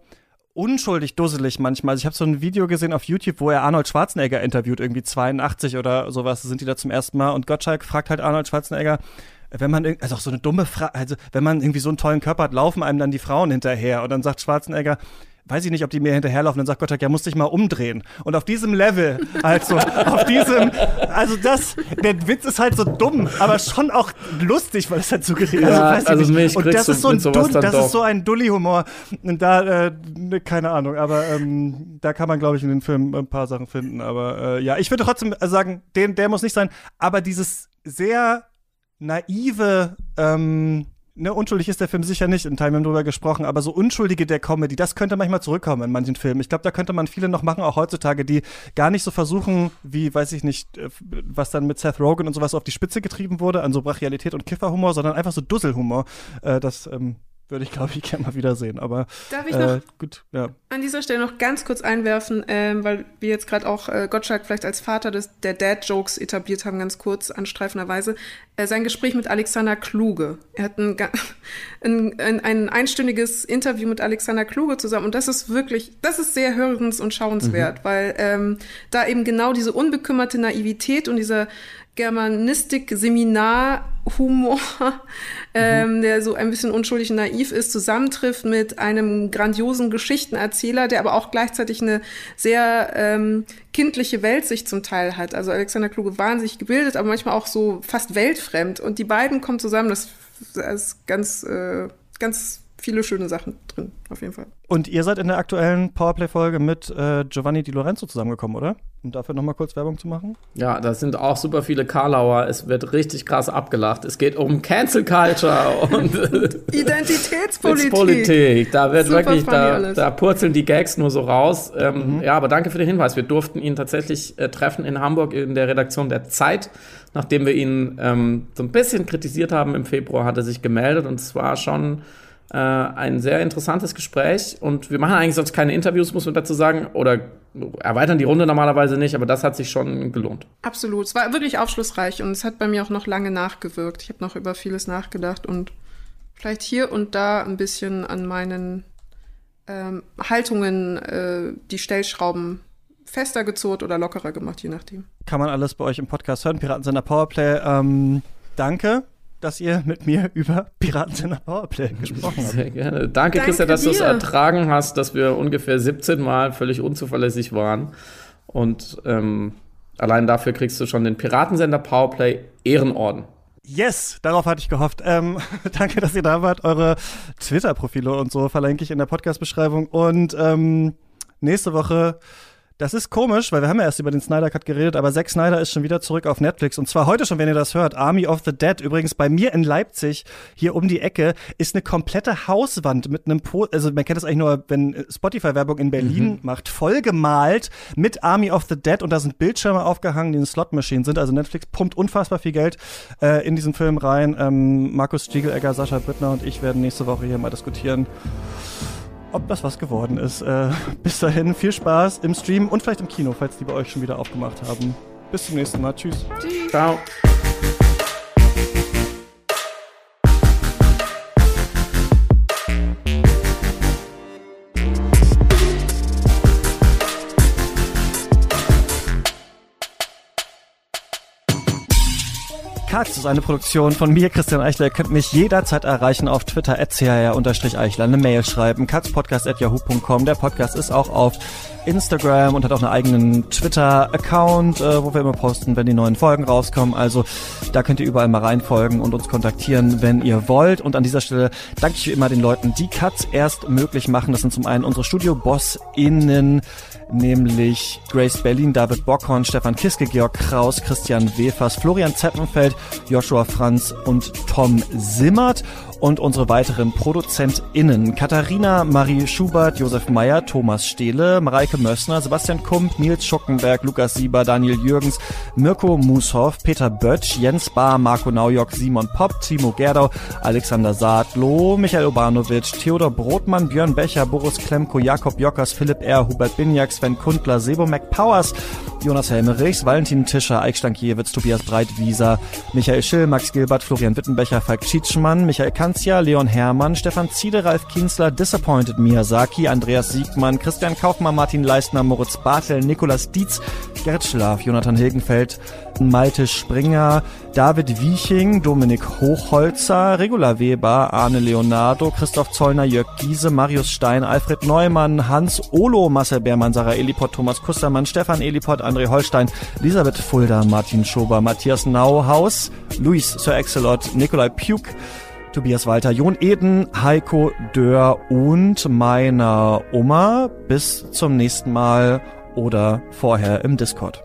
[0.55, 1.93] unschuldig dusselig manchmal.
[1.93, 5.03] Also ich habe so ein Video gesehen auf YouTube, wo er Arnold Schwarzenegger interviewt, irgendwie
[5.03, 7.31] 82 oder sowas sind die da zum ersten Mal.
[7.31, 8.99] Und Gottschalk fragt halt Arnold Schwarzenegger,
[9.51, 12.21] wenn man, also auch so eine dumme Frage, also wenn man irgendwie so einen tollen
[12.21, 14.01] Körper hat, laufen einem dann die Frauen hinterher.
[14.01, 14.97] Und dann sagt Schwarzenegger,
[15.47, 16.59] weiß ich nicht, ob die mir hinterherlaufen.
[16.59, 18.03] Dann sagt Gottschalk, ja, musst dich mal umdrehen.
[18.23, 20.71] Und auf diesem Level, also auf diesem,
[21.09, 25.23] also das, der Witz ist halt so dumm, aber schon auch lustig, weil es halt
[25.23, 25.63] suggeriert.
[25.63, 27.85] Ja, also, also ich mich Und das ist so ein Dull, das doch.
[27.85, 28.85] ist so ein Dulli-Humor.
[29.21, 32.81] Und da, äh, ne, keine Ahnung, aber ähm, da kann man, glaube ich, in den
[32.81, 34.01] Filmen ein paar Sachen finden.
[34.01, 36.69] Aber äh, ja, ich würde trotzdem sagen, den, der muss nicht sein.
[36.97, 38.45] Aber dieses sehr
[38.99, 43.61] naive, ähm, ne, unschuldig ist der Film sicher nicht, in Time haben drüber gesprochen, aber
[43.61, 46.41] so unschuldige der Comedy, das könnte manchmal zurückkommen in manchen Filmen.
[46.41, 48.41] Ich glaube, da könnte man viele noch machen, auch heutzutage, die
[48.75, 50.89] gar nicht so versuchen, wie, weiß ich nicht, äh,
[51.23, 54.33] was dann mit Seth Rogen und sowas auf die Spitze getrieben wurde, an so Brachialität
[54.33, 56.05] und Kifferhumor, sondern einfach so Dusselhumor.
[56.41, 57.15] Äh, das ähm,
[57.49, 58.79] würde ich, glaube ich, gerne mal wiedersehen.
[58.79, 60.49] Aber Darf ich äh, noch gut, ja.
[60.69, 64.45] an dieser Stelle noch ganz kurz einwerfen, ähm, weil wir jetzt gerade auch äh, Gottschalk
[64.45, 68.15] vielleicht als Vater des, der Dad-Jokes etabliert haben, ganz kurz, anstreifenderweise,
[68.57, 70.39] äh, sein Gespräch mit Alexander Kluge.
[70.53, 70.97] Er hat ein,
[71.81, 76.33] ein, ein, ein einstündiges Interview mit Alexander Kluge zusammen und das ist wirklich, das ist
[76.33, 78.57] sehr hörens- und schauenswert, weil ähm,
[78.89, 81.47] da eben genau diese unbekümmerte Naivität und dieser
[81.95, 84.59] Germanistik-Seminar-Humor,
[85.53, 90.99] ähm, der so ein bisschen unschuldig und naiv ist, zusammentrifft mit einem grandiosen Geschichtenerzähler, der
[90.99, 92.01] aber auch gleichzeitig eine
[92.35, 95.33] sehr ähm, kindliche Weltsicht zum Teil hat.
[95.33, 98.79] Also Alexander Kluge wahnsinnig gebildet, aber manchmal auch so fast weltfremd.
[98.79, 100.09] Und die beiden kommen zusammen, das,
[100.53, 101.87] das ist ganz, äh,
[102.19, 104.45] ganz viele schöne Sachen drin, auf jeden Fall.
[104.67, 108.75] Und ihr seid in der aktuellen Powerplay-Folge mit äh, Giovanni Di Lorenzo zusammengekommen, oder?
[109.03, 110.37] Um dafür nochmal kurz Werbung zu machen.
[110.53, 112.45] Ja, da sind auch super viele Karlauer.
[112.47, 114.05] Es wird richtig krass abgelacht.
[114.05, 116.13] Es geht um Cancel Culture und
[116.73, 117.91] Identitätspolitik.
[117.91, 118.71] Politik.
[118.71, 121.71] Da wird Super wirklich, da, da purzeln die Gags nur so raus.
[121.75, 123.15] Ähm, Ja, aber danke für den Hinweis.
[123.15, 126.69] Wir durften ihn tatsächlich äh, treffen in Hamburg in der Redaktion der Zeit.
[127.15, 131.05] Nachdem wir ihn ähm, so ein bisschen kritisiert haben im Februar, hat er sich gemeldet
[131.07, 132.01] und es war schon
[132.51, 134.57] äh, ein sehr interessantes Gespräch.
[134.59, 137.21] Und wir machen eigentlich sonst keine Interviews, muss man dazu sagen, oder
[137.79, 140.45] erweitern die Runde normalerweise nicht, aber das hat sich schon gelohnt.
[140.61, 141.07] Absolut.
[141.07, 144.03] Es war wirklich aufschlussreich und es hat bei mir auch noch lange nachgewirkt.
[144.03, 145.71] Ich habe noch über vieles nachgedacht und
[146.33, 148.83] vielleicht hier und da ein bisschen an meinen
[149.67, 152.61] ähm, Haltungen äh, die Stellschrauben
[153.05, 155.05] fester gezurrt oder lockerer gemacht, je nachdem.
[155.25, 156.59] Kann man alles bei euch im Podcast hören.
[156.59, 157.59] Piratensender Powerplay.
[157.63, 158.21] Ähm,
[158.55, 159.03] danke,
[159.41, 162.47] dass ihr mit mir über Piratensender Powerplay gesprochen habt.
[162.47, 162.99] Sehr gerne.
[163.09, 167.53] Danke, Danke Christian, dass du es ertragen hast, dass wir ungefähr 17 Mal völlig unzuverlässig
[167.53, 167.93] waren.
[168.47, 169.53] Und ähm,
[169.97, 173.25] allein dafür kriegst du schon den Piratensender Powerplay Ehrenorden.
[173.67, 175.01] Yes, darauf hatte ich gehofft.
[175.03, 175.39] Ähm,
[175.77, 176.63] danke, dass ihr da wart.
[176.63, 176.95] Eure
[177.39, 179.87] Twitter-Profile und so verlinke ich in der Podcast-Beschreibung.
[179.87, 180.93] Und ähm,
[181.39, 182.19] nächste Woche,
[182.77, 185.29] das ist komisch, weil wir haben ja erst über den Snyder Cut geredet, aber Zack
[185.29, 186.77] Snyder ist schon wieder zurück auf Netflix.
[186.77, 187.95] Und zwar heute schon, wenn ihr das hört.
[187.95, 188.81] Army of the Dead.
[188.81, 193.39] Übrigens bei mir in Leipzig, hier um die Ecke, ist eine komplette Hauswand mit einem,
[193.39, 198.23] po also man kennt das eigentlich nur, wenn Spotify-Werbung in Berlin macht, voll gemalt mit
[198.23, 199.01] Army of the Dead.
[199.01, 201.17] Und da sind Bildschirme aufgehangen, die in Slot-Maschinen sind.
[201.17, 202.75] Also Netflix pumpt unfassbar viel Geld
[203.21, 204.35] äh, in diesen Film rein.
[204.37, 208.05] Ähm, Markus Stiegelegger, Sascha Brittner und ich werden nächste Woche hier mal diskutieren,
[209.35, 210.41] ob das was geworden ist.
[210.41, 210.69] Äh,
[211.03, 214.01] bis dahin, viel Spaß im Stream und vielleicht im Kino, falls die bei euch schon
[214.01, 214.95] wieder aufgemacht haben.
[215.31, 215.93] Bis zum nächsten Mal.
[215.93, 216.25] Tschüss.
[216.69, 216.97] Ciao.
[232.95, 234.85] Katz ist eine Produktion von mir, Christian Eichler.
[234.85, 240.23] Ihr könnt mich jederzeit erreichen auf Twitter, eichler eine Mail schreiben, katzpodcast.yahoo.com.
[240.23, 241.37] Der Podcast ist auch auf
[241.85, 246.15] Instagram und hat auch einen eigenen Twitter-Account, äh, wo wir immer posten, wenn die neuen
[246.15, 246.95] Folgen rauskommen.
[246.95, 247.25] Also
[247.73, 250.79] da könnt ihr überall mal reinfolgen und uns kontaktieren, wenn ihr wollt.
[250.79, 254.31] Und an dieser Stelle danke ich wie immer den Leuten, die Katz erst möglich machen.
[254.31, 256.61] Das sind zum einen unsere Studio-BossInnen,
[257.11, 262.75] nämlich Grace Berlin, David Bockhorn, Stefan Kiske, Georg Kraus, Christian Wefers, Florian Zeppenfeld,
[263.09, 265.63] Joshua Franz und Tom Simmert
[265.99, 272.99] und unsere weiteren ProduzentInnen Katharina Marie Schubert, Josef Meyer, Thomas Stehle, Mareike Mössner, Sebastian Kump,
[272.99, 275.19] Nils Schuckenberg, Lukas Sieber, Daniel Jürgens,
[275.55, 280.09] Mirko Mushoff, Peter Böttsch, Jens Bahr, Marco Naujock, Simon Popp, Timo Gerdau,
[280.41, 286.57] Alexander Saadloh, Michael Obanovic, Theodor Brotmann, Björn Becher, Boris Klemko, Jakob Jockers, Philipp R., Hubert
[286.57, 288.53] Binjaks, Sven Kundler, Sebo McPowers,
[289.03, 292.39] Jonas Helmerichs, Valentin Tischer, Eik Stankiewicz, Tobias Breitwieser,
[292.73, 297.87] Michael Schill, Max Gilbert, Florian Wittenbecher, Falk Schietschmann, Michael Kanzia, Leon Hermann, Stefan Ziede, Ralf
[297.87, 303.61] Kienzler, Disappointed Miyazaki, Andreas Siegmann, Christian Kaufmann, Martin Leistner, Moritz Bartel, Nikolas Dietz,
[304.03, 305.59] Gerrit Schlaf, Jonathan Hilgenfeld,
[305.99, 307.21] Malte Springer,
[307.53, 314.63] David Wieching, Dominik Hochholzer, Regula Weber, Arne Leonardo, Christoph Zollner, Jörg Giese, Marius Stein, Alfred
[314.63, 319.51] Neumann, Hans Olo, Marcel Beermann, Sarah Eliport, Thomas Kustermann, Stefan Eliport, André Holstein,
[319.81, 324.89] Elisabeth Fulda, Martin Schober, Matthias Nauhaus, Luis Sir Excelot, Nikolai Puk,
[325.55, 330.49] Tobias Walter, Jon Eden, Heiko Dörr und meiner Oma.
[330.67, 332.21] Bis zum nächsten Mal
[332.55, 334.21] oder vorher im Discord.